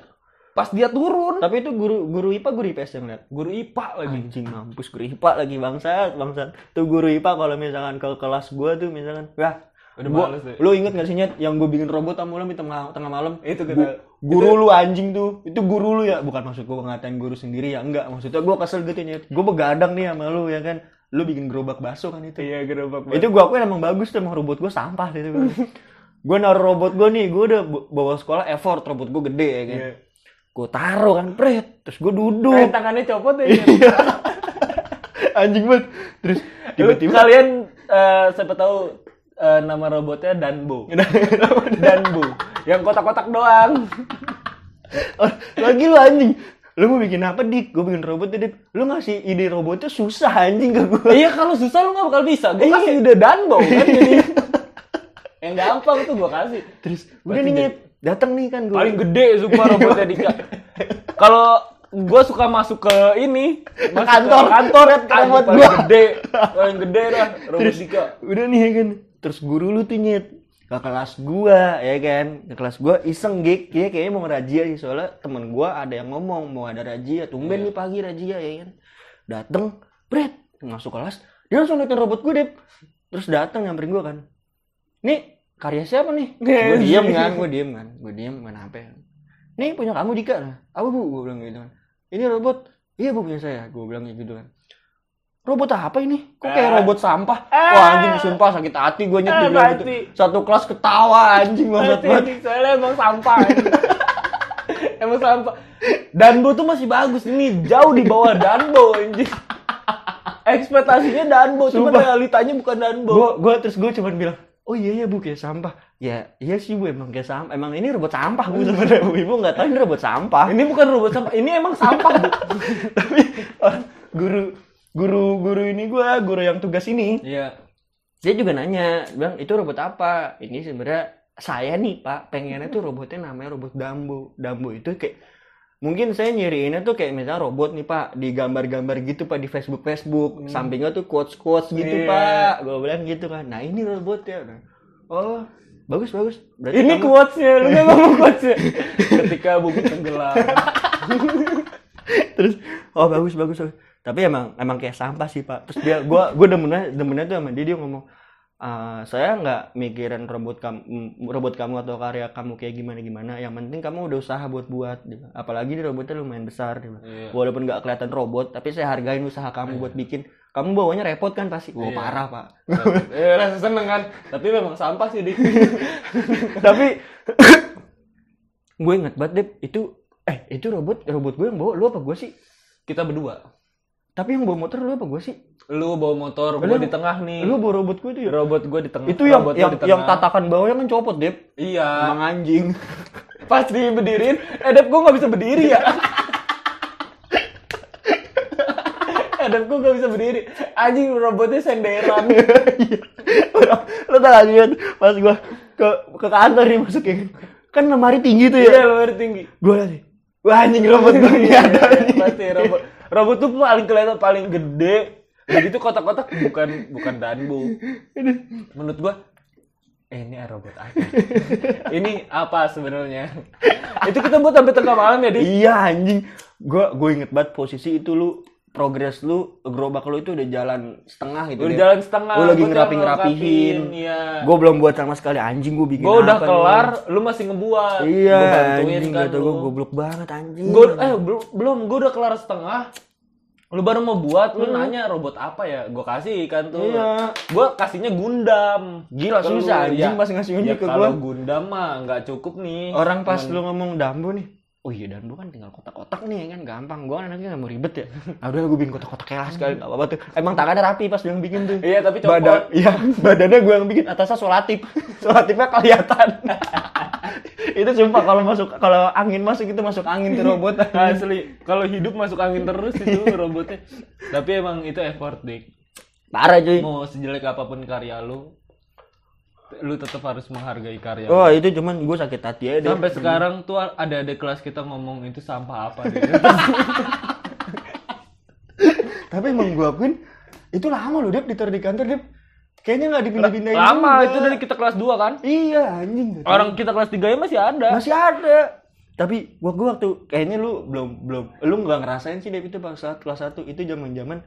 [0.59, 4.19] Pas dia turun, tapi itu guru guru IPA guru IPS yang ngeliat guru IPA lagi.
[4.19, 4.47] anjing.
[4.51, 6.49] mampus guru IPA lagi bangsat bangsat.
[6.75, 10.71] Tuh guru IPA kalau misalkan ke kelas gua tuh misalkan wah Udah gua, males lu
[10.79, 13.43] inget gak sih Nyet yang gue bikin robot sama di tengah tengah malam?
[13.43, 15.43] Itu kata guru lu anjing tuh.
[15.43, 16.23] Itu guru lu ya?
[16.23, 17.83] Bukan maksud gue ngatain guru sendiri ya?
[17.83, 19.27] Enggak maksudnya gue kesel gitu Nyet.
[19.27, 20.87] Gue begadang nih sama lu ya kan?
[21.11, 22.39] Lu bikin gerobak bakso kan itu?
[22.39, 25.35] Iya, gerobak itu gue akuin emang bagus tuh emang robot gue sampah gitu
[26.19, 29.79] gue naruh robot gue nih gue udah bawa sekolah effort robot gue gede ya kan?
[29.83, 29.93] Iya.
[30.49, 33.47] Gue taruh kan pret terus gue Eh, duduk tangannya copot ya.
[35.35, 35.85] anjing banget
[36.19, 36.39] terus
[36.75, 37.47] Tiba-tiba kalian
[37.85, 38.77] eh, siapa tahu
[39.35, 40.87] eh, nama robotnya Danbo.
[41.83, 42.23] Danbo.
[42.65, 43.87] Yang kotak-kotak doang.
[45.57, 46.33] Lagi lu anjing
[46.73, 50.71] lu mau bikin apa dik gue bikin robot dik lu ngasih ide robotnya susah anjing
[50.71, 52.55] ke gue iya kalau susah lu gak bakal bisa.
[52.55, 52.75] Gue Iya.
[52.77, 54.13] kasih ide Danbo kan jadi.
[55.39, 56.63] Yang gampang tuh gue kasih.
[56.81, 57.53] terus udah nih
[57.99, 60.31] datang nih kan gue Paling gede sumpah robotnya Dika.
[61.23, 61.49] Kalau
[61.89, 64.45] gue suka masuk ke ini masuk ke kantor.
[64.47, 65.71] kantor ya remote paling gua.
[65.83, 66.05] gede.
[66.31, 68.03] Paling gede dah robot terus Dika.
[68.23, 68.89] udah nih ya kan.
[69.19, 70.27] Terus guru lu tuh nyet.
[70.69, 72.27] Ke kelas gua ya kan.
[72.47, 76.15] Ke kelas gua iseng gig ya kayaknya mau ngerajia sih soalnya temen gua ada yang
[76.15, 78.71] ngomong mau ada rajia tumben nih pagi rajia ya kan.
[79.27, 79.65] Dateng
[80.07, 81.19] bret masuk kelas.
[81.51, 82.49] Dia langsung liatin robot gua deh
[83.09, 84.17] terus datang nyamperin gua kan.
[85.03, 86.39] Nih karya siapa nih?
[86.39, 87.87] Gua diem kan gua diem kan.
[87.99, 88.75] Gua diem main hp
[89.59, 90.39] nih punya kamu Dika.
[90.39, 91.01] Nah apa bu?
[91.11, 91.71] Gua bilang gitu kan.
[92.09, 92.71] Ini robot.
[92.95, 93.67] Iya bu punya saya.
[93.69, 94.47] Gua bilang gitu kan.
[95.43, 96.37] Robot apa ini?
[96.37, 96.77] Kok kayak Ah.
[96.79, 97.39] robot sampah?
[97.49, 97.73] Ah.
[97.73, 100.13] wah anjing sumpah sakit hati gue nyet Ah, gitu.
[100.13, 102.21] satu kelas ketawa anjing banget banget.
[102.21, 103.37] Anjing, soalnya emang sampah
[105.03, 105.55] emang sampah.
[106.13, 107.25] Danbo tuh masih bagus.
[107.25, 109.25] Ini jauh di bawah Danbo anjing.
[110.45, 111.73] Ekspektasinya Danbo.
[111.73, 113.11] Cuma realitanya bukan Danbo.
[113.11, 114.37] Gue gue terus gue cuman bilang
[114.69, 115.73] oh iya ya bu kayak sampah.
[115.97, 117.53] Ya iya sih bu emang kayak sampah.
[117.57, 119.13] Emang ini robot sampah bu sebenarnya bu.
[119.17, 120.47] Ibu nggak tahu ini robot sampah.
[120.53, 122.29] Ini bukan robot sampah ini emang sampah bu.
[123.01, 123.21] Tapi
[123.65, 124.43] orang guru
[124.93, 127.25] guru guru ini gue guru yang tugas ini.
[127.25, 127.57] Iya.
[128.21, 130.37] Dia juga nanya bilang itu robot apa?
[130.45, 132.29] Ini sebenarnya saya nih pak.
[132.29, 135.17] Pengennya tuh robotnya namanya robot Dambo Dambo itu kayak
[135.79, 138.15] mungkin saya nyiriinnya tuh kayak misalnya robot nih pak.
[138.15, 142.05] Di gambar-gambar gitu pak di Facebook Facebook sampingnya tuh quotes quotes gitu Iya.
[142.05, 142.53] pak.
[142.63, 144.45] Gue bilang gitu kan nah ini robotnya.
[144.45, 144.59] Nah,
[145.07, 145.43] oh.
[145.85, 146.35] Bagus bagus.
[146.55, 148.55] Berarti ini kamu- quotesnya lu nggak ngomong quotesnya?
[149.25, 150.35] Ketika bumi tenggelam.
[152.37, 152.53] Terus
[152.93, 153.57] oh bagus bagus.
[154.01, 155.65] Tapi emang emang kayak sampah sih pak.
[155.65, 158.05] Terus dia gua gua demennya demennya tuh sama dia dia ngomong
[158.59, 160.83] "Ah, saya nggak mikirin robot kamu
[161.31, 163.33] robot kamu atau karya kamu kayak gimana gimana.
[163.39, 165.31] Yang penting kamu udah usaha buat buat bilang.
[165.31, 166.99] apalagi ini robotnya lumayan besar bilang.
[167.07, 167.31] Iya.
[167.31, 170.27] walaupun nggak kelihatan robot tapi saya hargain usaha kamu buat bikin.
[170.51, 171.71] Kamu bawanya repot kan pasti?
[171.71, 171.95] Wah Iya.
[171.95, 172.47] parah pak.
[173.15, 174.03] Eh rasa seneng kan?
[174.27, 175.39] Tapi memang sampah sih dik.
[176.67, 176.87] Tapi
[178.83, 179.81] gue inget banget Dep, itu
[180.27, 181.73] eh itu robot robot gue yang bawa.
[181.79, 182.31] Lu apa gue sih?
[182.83, 183.39] Kita berdua.
[184.19, 185.37] Tapi yang bawa motor lu apa gue sih
[185.69, 187.45] lu bawa motor gua di tengah nih.
[187.45, 188.33] lu bawa robot gue itu ya?
[188.33, 191.53] Robot gua di tengah itu yang robot yang, yang tatakan bawahnya kan copot dep.
[191.61, 192.09] Iya.
[192.09, 192.73] Emang anjing.
[193.53, 195.85] Pas dibedirin eh Dep gua nggak bisa berdiri ya.
[199.53, 200.49] Dep gua nggak bisa berdiri.
[200.73, 202.25] Anjing robotnya senderan.
[204.09, 205.37] Lo tau gak sih kan pas gua
[205.77, 207.29] ke ke kantor nih masukin.
[207.77, 209.45] Kan lemari tinggi tuh iya ya lumayan tinggi.
[209.61, 210.01] Gua liat nih.
[210.49, 212.81] Wah anjing robot gue ada Iya, pasti robot.
[213.13, 215.18] Robot tuh paling kelihatan paling gede
[215.49, 217.73] udah gitu kotak-kotak bukan bukan danbo
[218.73, 219.15] menurut gua
[220.09, 220.93] eh ini robot apa
[221.91, 223.33] ini apa sebenarnya
[224.05, 226.25] itu kita buat sampai tengah malam ya di iya anjing
[226.59, 231.45] gua gue inget banget posisi itu lu progres lu gerobak lu itu udah jalan setengah
[231.51, 231.81] gitu Udah Dep.
[231.83, 232.35] jalan setengah.
[232.37, 233.79] Lu lagi gua tinggal ngerapihin.
[233.91, 234.21] Iya.
[234.47, 236.47] Gue belum buat sama sekali anjing gue bikin Gue udah nih?
[236.47, 238.01] kelar, lu masih ngebuat.
[238.07, 239.41] Iya, Gua bantuin anjing kan lu.
[239.41, 240.67] gue goblok banget anjing.
[240.71, 242.81] Gue eh belum belum gue udah kelar setengah.
[243.69, 245.93] Lu baru mau buat, lu nanya robot apa ya?
[245.93, 246.89] Gue kasih kan tuh.
[246.89, 246.89] Hmm.
[246.89, 247.09] Iya.
[247.53, 249.05] Gue kasihnya Gundam.
[249.13, 250.17] Gila Ke lu, susah anjing ya.
[250.17, 251.21] pas ngasih unjuk Ya ke kalau gue.
[251.21, 252.97] Gundam mah nggak cukup nih.
[252.97, 254.49] Orang pas lu ngomong Dambo nih.
[254.81, 257.05] Oh iya Dambo kan tinggal kotak-kotak nih kan gampang.
[257.05, 258.07] Gue anaknya gak mau ribet ya.
[258.49, 260.19] Udah gue bikin kotak-kotak kelas sekali gak apa-apa tuh.
[260.33, 261.79] Emang tangannya rapi pas yang bikin tuh.
[261.85, 262.41] Iya tapi copot.
[262.41, 264.81] Badan, iya, badannya gue yang bikin atasnya solatif.
[265.25, 266.29] Solatifnya kelihatan.
[267.81, 270.81] itu sumpah kalau masuk kalau angin masuk itu masuk angin tuh robot.
[270.97, 273.83] Asli, kalau hidup masuk angin terus itu robotnya.
[274.33, 275.75] Tapi emang itu effort, Dik.
[276.29, 276.85] Parah cuy.
[276.85, 278.53] Mau sejelek apa pun karya lu,
[279.81, 281.29] lu tetap harus menghargai karya.
[281.29, 282.91] Oh itu cuman gue sakit hati aja deh.
[282.93, 286.21] Sampai sekarang tuh ada ada kelas kita ngomong itu sampah apa deh.
[289.33, 290.15] Tapi emang gue akuin
[290.73, 292.23] itu lama loh Dep ditaruh di kantor Dep.
[292.89, 293.77] Kayaknya nggak dipindah-pindahin.
[293.77, 294.25] Lama juga.
[294.25, 295.33] itu dari kita kelas 2 kan?
[295.45, 296.29] Iya anjing.
[296.49, 297.89] Orang kita kelas 3 ya masih ada.
[297.93, 298.59] masih ada.
[299.13, 302.97] Tapi gua gua waktu kayaknya lu belum belum lu nggak ngerasain sih Dep itu pas
[302.97, 304.41] saat kelas 1 itu zaman-zaman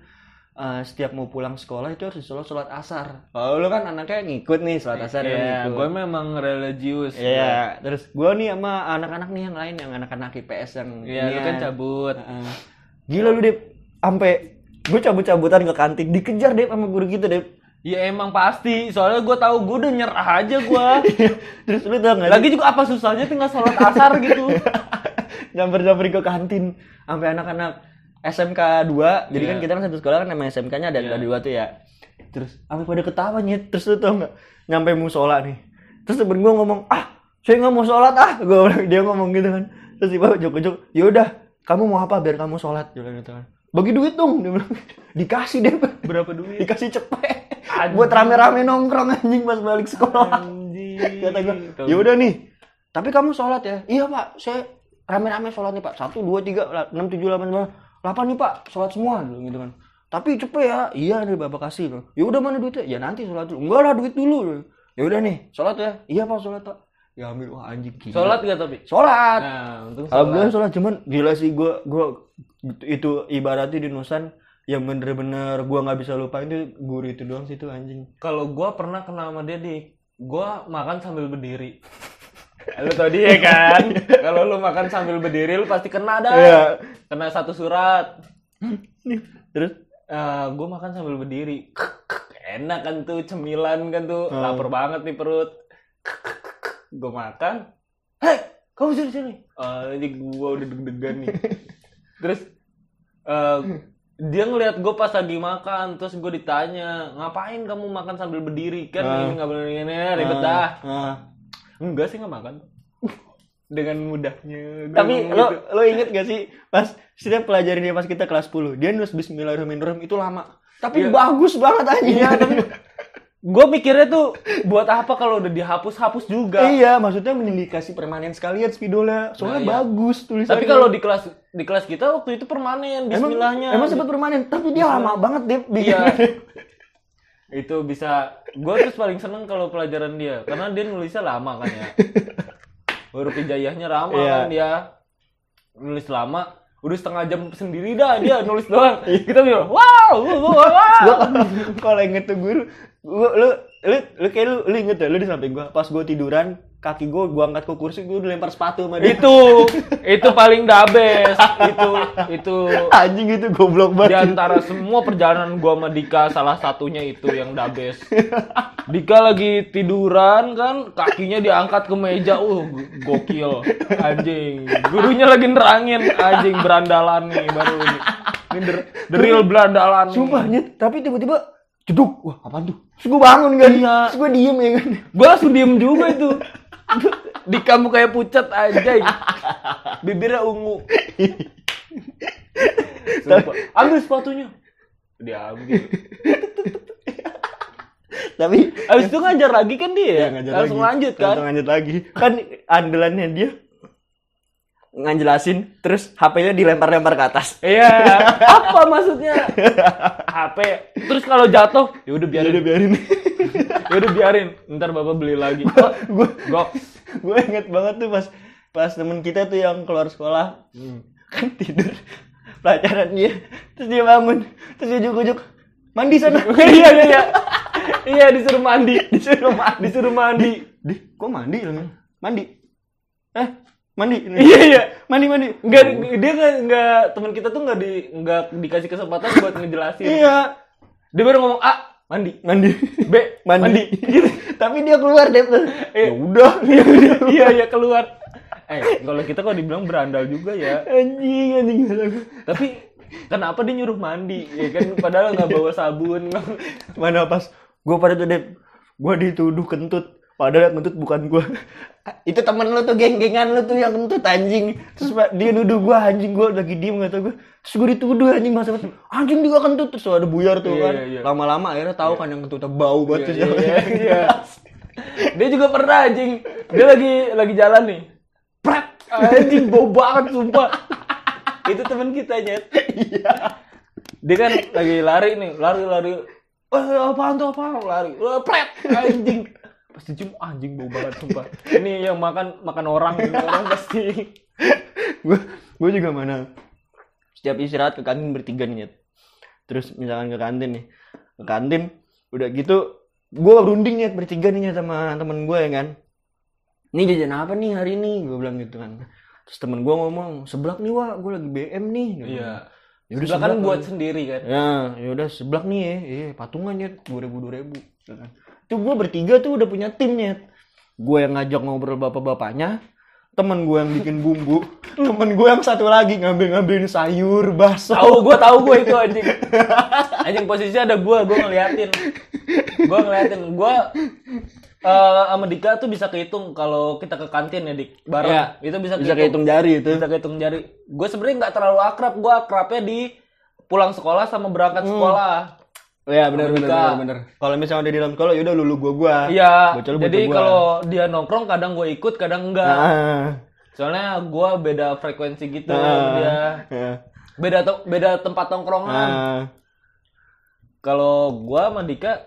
[0.52, 3.30] eh, setiap mau pulang sekolah itu harus sholat sholat asar.
[3.32, 5.78] Oh, lu kan anaknya ngikut nih sholat asar lu Iya, ngikut.
[5.78, 7.14] gue memang religius.
[7.14, 11.40] Iya, terus gua nih sama anak-anak nih yang lain yang anak-anak IPS yang Iya, lu
[11.46, 12.16] kan cabut.
[12.18, 12.50] Heeh.
[13.06, 13.58] Gila lu Dep,
[14.02, 14.32] sampai
[14.82, 17.61] gue cabut-cabutan ke kantin dikejar Dep sama guru gitu Dep.
[17.82, 20.88] Ya emang pasti, soalnya gue tahu gue udah nyerah aja gue.
[21.66, 24.54] terus lu tau gak Lagi juga apa susahnya tinggal sholat asar gitu.
[25.58, 26.64] nyamper-nyamperin ke kantin
[27.04, 27.82] sampai anak-anak
[28.22, 29.50] SMK 2 jadi Iya.
[29.50, 31.10] kan kita kan satu sekolah kan namanya SMK-nya ada Iya.
[31.10, 31.66] ada dua tuh ya.
[32.30, 33.74] Terus sampai pada ketawa nyet?
[33.74, 34.32] Terus lu tau nggak?
[34.70, 35.58] Nyampe musola nih.
[36.06, 38.32] Terus temen gue ngomong ah saya nggak mau sholat ah.
[38.40, 39.64] Gue bilang dia ngomong gitu kan.
[39.98, 41.28] Terus tiba jok jok yaudah
[41.66, 42.22] kamu mau apa?
[42.22, 42.94] Biar kamu sholat.
[42.94, 44.72] Dia bilang gitu kan bagi duit dong dia bilang.
[45.20, 45.76] Dikasih deh
[46.08, 46.64] Berapa duit?
[46.64, 47.52] dikasih cepet.
[47.72, 47.96] Anjing.
[48.00, 50.44] buat rame-rame nongkrong anjing pas balik sekolah.
[50.44, 51.00] Anjing.
[51.00, 51.56] kata gue
[51.88, 52.52] ya udah nih
[52.92, 53.78] tapi kamu sholat ya?
[53.88, 54.36] Iya pak.
[54.40, 54.68] Saya
[55.08, 55.96] rame-rame sholat nih pak.
[55.96, 57.70] Satu dua tiga enam tujuh delapan sembilan
[58.04, 58.54] delapan nih pak.
[58.68, 59.24] Sholat semua.
[59.24, 59.72] Gitu kan.
[60.12, 60.80] Tapi cepet ya.
[60.92, 62.04] Iya nih bapak kasih.
[62.16, 62.84] Ya udah mana duitnya?
[62.84, 63.64] Ya nanti sholat dulu.
[63.64, 64.64] Enggak lah duit dulu.
[65.00, 65.92] Ya udah nih sholat ya.
[66.12, 66.78] Iya pak sholat pak
[67.16, 68.16] ya ambil wah anjing gila.
[68.16, 68.78] Sholat gak tapi?
[68.88, 70.56] sholat Nah, untung alhamdulillah sholat.
[70.56, 72.06] sholat cuman gila sih gue gue
[72.88, 74.32] itu ibaratnya di nusan
[74.70, 78.70] yang bener-bener gue nggak bisa lupain itu guru itu doang sih itu anjing Kalau gue
[78.78, 81.82] pernah kenal sama dia di, gue makan sambil berdiri.
[82.86, 83.90] lu tau dia kan?
[84.26, 86.36] Kalau lu makan sambil berdiri, lu pasti kena dah.
[86.38, 86.62] Iya.
[87.10, 88.22] Kena satu surat.
[89.52, 89.74] terus
[90.56, 91.74] gue makan sambil berdiri.
[92.56, 94.30] Enak kan tuh, cemilan kan tuh.
[94.30, 94.40] Hmm.
[94.46, 95.50] Lapar banget nih perut.
[96.92, 97.72] Gue makan.
[98.20, 98.38] Hei,
[98.76, 99.34] kamu sini sini.
[99.56, 101.28] Ah, ini gue udah deg-degan nih.
[102.22, 102.40] Terus
[103.26, 103.60] eh,
[104.22, 109.02] dia ngeliat gue pas lagi makan, terus gue ditanya, ngapain kamu makan sambil berdiri kan?
[109.02, 109.18] Ah.
[109.26, 110.70] Ini nggak boleh ini ribet dah.
[110.86, 111.14] Ah.
[111.82, 112.54] Enggak sih nggak makan.
[113.76, 114.94] Dengan mudahnya.
[114.94, 115.74] Tapi lo gitu.
[115.74, 120.04] lo inget gak sih pas setiap pelajaran dia pas kita kelas 10 dia nulis Bismillahirrahmanirrahim
[120.04, 120.60] itu lama.
[120.84, 121.10] Tapi Iya.
[121.10, 122.04] bagus banget aja.
[122.04, 122.56] Iya, tapi
[123.42, 124.38] gue mikirnya tuh
[124.70, 126.62] buat apa kalau udah dihapus-hapus juga.
[126.70, 129.34] iya, maksudnya mending dikasih permanen sekalian spidolnya.
[129.34, 129.72] Soalnya Nah, iya.
[129.82, 130.62] bagus tulisannya.
[130.62, 133.74] Tapi kalau di kelas di kelas kita waktu itu permanen emang, Bismillahnya.
[133.74, 135.90] emang sempat permanen, tapi dia lama banget deh bikin.
[135.90, 136.02] Iya.
[137.66, 141.86] itu bisa gue terus paling seneng kalau pelajaran dia karena dia nulisnya lama kan ya
[143.12, 144.32] huruf hijaiyahnya lama Iya.
[144.32, 144.70] kan dia
[145.76, 146.42] nulis lama
[146.80, 151.16] udah setengah jam sendiri dah dia nulis doang kita bilang wow wow, wow, wow." Gua
[151.84, 153.48] kalau inget tuh guru, gua, lu
[153.82, 157.10] lu lu kayak lu, lu inget ya lu di samping gua pas gua tiduran kaki
[157.10, 159.18] gua gua angkat ke kursi gua udah lempar sepatu sama dia.
[159.18, 159.36] itu
[160.06, 161.90] itu paling dabes itu
[162.30, 162.56] itu
[163.02, 164.34] Anjing itu goblok di banget.
[164.34, 167.98] antara semua perjalanan gua sama Dika salah satunya itu yang dabes
[168.86, 172.66] Dika lagi tiduran kan kakinya diangkat ke meja uh
[173.02, 173.66] gokil
[173.98, 177.98] anjing gurunya lagi nerangin anjing berandalan nih baru ini
[178.52, 178.74] ini the,
[179.08, 180.12] the real berandalan.
[180.12, 181.61] Sumpah nyet, tapi tiba-tiba
[181.92, 182.12] jeduk.
[182.24, 182.78] Wah, apaan tuh?
[182.98, 183.72] Terus gua bangun kan.
[183.76, 183.96] Iya.
[184.08, 184.88] Terus gua diem ya kan.
[185.12, 186.30] gua langsung diem juga itu
[187.48, 188.92] Dika kayak pucat aja
[190.04, 190.84] bibirnya ungu
[193.24, 193.54] Sumpah.
[193.80, 194.48] ambil sepatunya
[195.18, 195.88] diambil
[198.38, 200.14] Tapi Abis itu ngajar lagi kan dia?
[200.14, 200.88] Ya, ngajar Langsung lagi.
[200.90, 201.26] lanjut kan?
[201.32, 201.94] Langsung lanjut lagi.
[202.12, 202.32] Kan
[202.68, 203.50] andalannya dia
[204.92, 207.48] ngajelasin terus HP-nya dilempar-lempar ke atas.
[207.60, 207.88] Iya,
[208.60, 209.48] apa maksudnya?
[210.28, 210.58] HP.
[211.08, 212.52] Terus kalau jatuh, ya udah biarin.
[212.52, 212.92] Udah biarin.
[213.92, 214.48] Ya udah biarin.
[214.72, 215.68] Ntar bapak beli lagi.
[215.68, 216.68] Oh, gue Gok.
[217.20, 218.26] gue inget banget tuh pas
[218.72, 221.04] pas temen kita tuh yang keluar sekolah Hmm.
[221.28, 221.92] kan tidur
[222.64, 223.36] pelajaran dia
[223.76, 224.48] terus dia bangun
[224.80, 225.44] terus dia ujuk-ujuk
[225.92, 227.22] mandi sana iya iya iya
[228.08, 231.58] iya disuruh mandi disuruh mandi disuruh mandi di kok mandi
[232.24, 232.44] mandi
[233.36, 233.48] eh
[233.94, 235.84] mandi iya iya mandi mandi Enggak,
[236.16, 240.08] dia nggak nggak teman kita tuh nggak di nggak dikasih kesempatan buat ngejelasin.
[240.08, 240.56] iya
[241.12, 241.74] Dia baru ngomong A
[242.08, 242.72] mandi, mandi
[243.04, 243.14] B
[243.48, 243.84] mandi.
[243.92, 246.08] gitu tapi dia keluar deh tuh Eh.
[246.08, 246.84] ya udah Iya
[247.28, 248.08] iya iya keluar.
[248.66, 250.88] Eh kalau kita kok dibilang berandal juga ya.
[250.88, 251.82] anjing anjing
[252.48, 252.66] Tapi
[253.28, 254.48] kenapa dia nyuruh mandi?
[254.50, 256.32] Ya kan padahal nggak bawa sabun.
[256.96, 257.52] mana pas
[257.82, 258.56] gue pada tuh deh
[258.96, 261.44] gue dituduh kentut padahal yang kentut bukan gue
[262.34, 266.34] itu temen lu tuh geng-gengan lu tuh yang kentut anjing terus dia nuduh gue anjing
[266.34, 268.74] gue lagi diem nggak tau gue terus gue dituduh anjing masa
[269.14, 271.22] anjing juga kentut terus ada buyar tuh Iya, kan iya, iya.
[271.22, 273.58] lama-lama akhirnya tahu kan yang kentutnya bau banget Iya, tuh.
[275.38, 276.44] Dia juga pernah anjing.
[276.72, 278.02] Dia lagi lagi jalan nih.
[278.62, 280.70] Pret, anjing bau banget sumpah.
[281.70, 282.64] Itu teman kita nyet.
[282.92, 283.34] Iya.
[284.22, 286.14] Dia kan lagi lari nih, lari-lari.
[286.72, 287.82] Eh, apaan tuh apaan?
[287.84, 288.12] Lari.
[288.16, 289.42] Eh, Pret, anjing.
[289.92, 291.46] Pasti cium anjing bau banget sumpah.
[291.68, 294.04] Ini yang makan makan orang, ini orang pasti.
[295.26, 295.38] gue
[295.78, 296.50] gue juga mana
[297.38, 298.94] setiap istirahat ke kantin bertiga nih Nyet.
[299.66, 300.84] terus misalkan ke kantin nih
[301.40, 301.82] ke kantin
[302.30, 302.78] udah gitu
[303.32, 305.88] gue berunding nih bertiga nih Nyet, sama temen gue ya kan
[306.92, 309.08] ini jajan apa nih hari ini gue bilang gitu kan
[309.48, 312.30] terus temen gue ngomong seblak nih wah gue lagi BM nih bilang.
[312.30, 312.54] Iya.
[313.12, 314.42] Ya udah Sebelah kan seblak buat sendiri kan.
[314.48, 317.76] ya ya udah seblak nih ya iya patungan ya dua ribu dua ribu
[318.72, 320.48] itu gue bertiga tuh udah punya tim Nyet.
[320.96, 322.80] gue yang ngajak ngobrol bapak-bapaknya
[323.32, 324.64] temen gue yang bikin bumbu
[324.96, 329.24] temen gue yang satu lagi ngambil-ngambilin sayur bakso Tahu gua tahu gua itu anjing.
[330.22, 331.90] Anjing posisinya ada gua, gua ngeliatin.
[332.86, 333.42] Gua ngeliatin.
[333.52, 333.92] Gua
[334.82, 338.46] eh sama Dika tuh bisa kehitung kalau kita ke kantin ya Dik bareng Iya.
[338.66, 342.34] itu bisa bisa kehitung jari itu bisa kehitung jari gue sebenarnya nggak terlalu akrab gue
[342.34, 343.00] akrabnya di
[343.64, 344.92] pulang sekolah sama berangkat Hmm.
[344.92, 345.61] sekolah
[346.10, 348.94] ya benar Sama benar benar benar kalau misalnya udah di dalam sekolah yaudah lulu gua
[348.98, 349.18] gua.
[349.30, 349.54] Iya
[349.86, 350.34] jadi gua.
[350.34, 352.74] kalau dia nongkrong kadang gue ikut kadang enggak.
[352.74, 353.26] Ah,
[353.78, 356.32] soalnya gue beda frekuensi gitu ah, sama dia.
[356.34, 356.96] Ah,
[357.38, 359.10] beda to- beda tempat tongkrongan.
[359.14, 359.42] Ah.
[360.82, 362.26] kalau gue sama Dika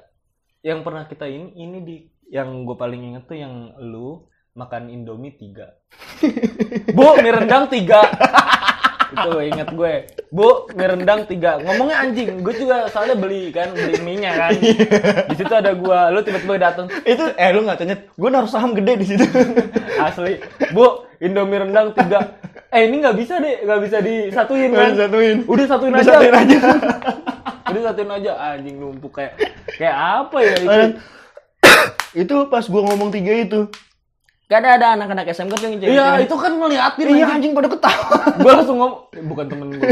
[0.62, 1.96] yang pernah kita ini ini di
[2.30, 4.22] yang gue paling inget tuh yang lu
[4.54, 5.74] makan Indomie tiga.
[6.96, 8.00] Bu mie rendang tiga
[9.14, 9.94] itu inget gue.
[10.28, 11.62] Bu mie rendang tiga.
[11.62, 12.42] Ngomongnya anjing.
[12.42, 14.50] Gue juga soalnya beli kan beli mie nya kan
[15.24, 18.74] di situ ada gue lu tiba-tiba datang itu eh lu nggak tanya gua naruh saham
[18.74, 19.24] gede di situ.
[19.96, 20.42] Asli.
[20.74, 22.36] Bu Indomie rendang tiga.
[22.68, 24.90] Eh ini nggak bisa deh nggak bisa disatuin kan.
[24.92, 25.36] disatuin.
[25.46, 26.10] udah satuin Udah aja.
[26.10, 26.58] satuin aja.
[27.70, 28.32] udah satuin aja.
[28.52, 29.38] Anjing numpuk kayak
[29.78, 30.80] kayak apa ya itu?
[32.26, 33.66] Itu pas gua ngomong tiga itu
[34.44, 37.32] Kadang ada anak-anak SMK tuh yang iya itu kan ngeliatin Iya anjing.
[37.32, 38.06] anjing pada ketawa.
[38.44, 39.88] gue langsung ngomong eh, bukan temen gue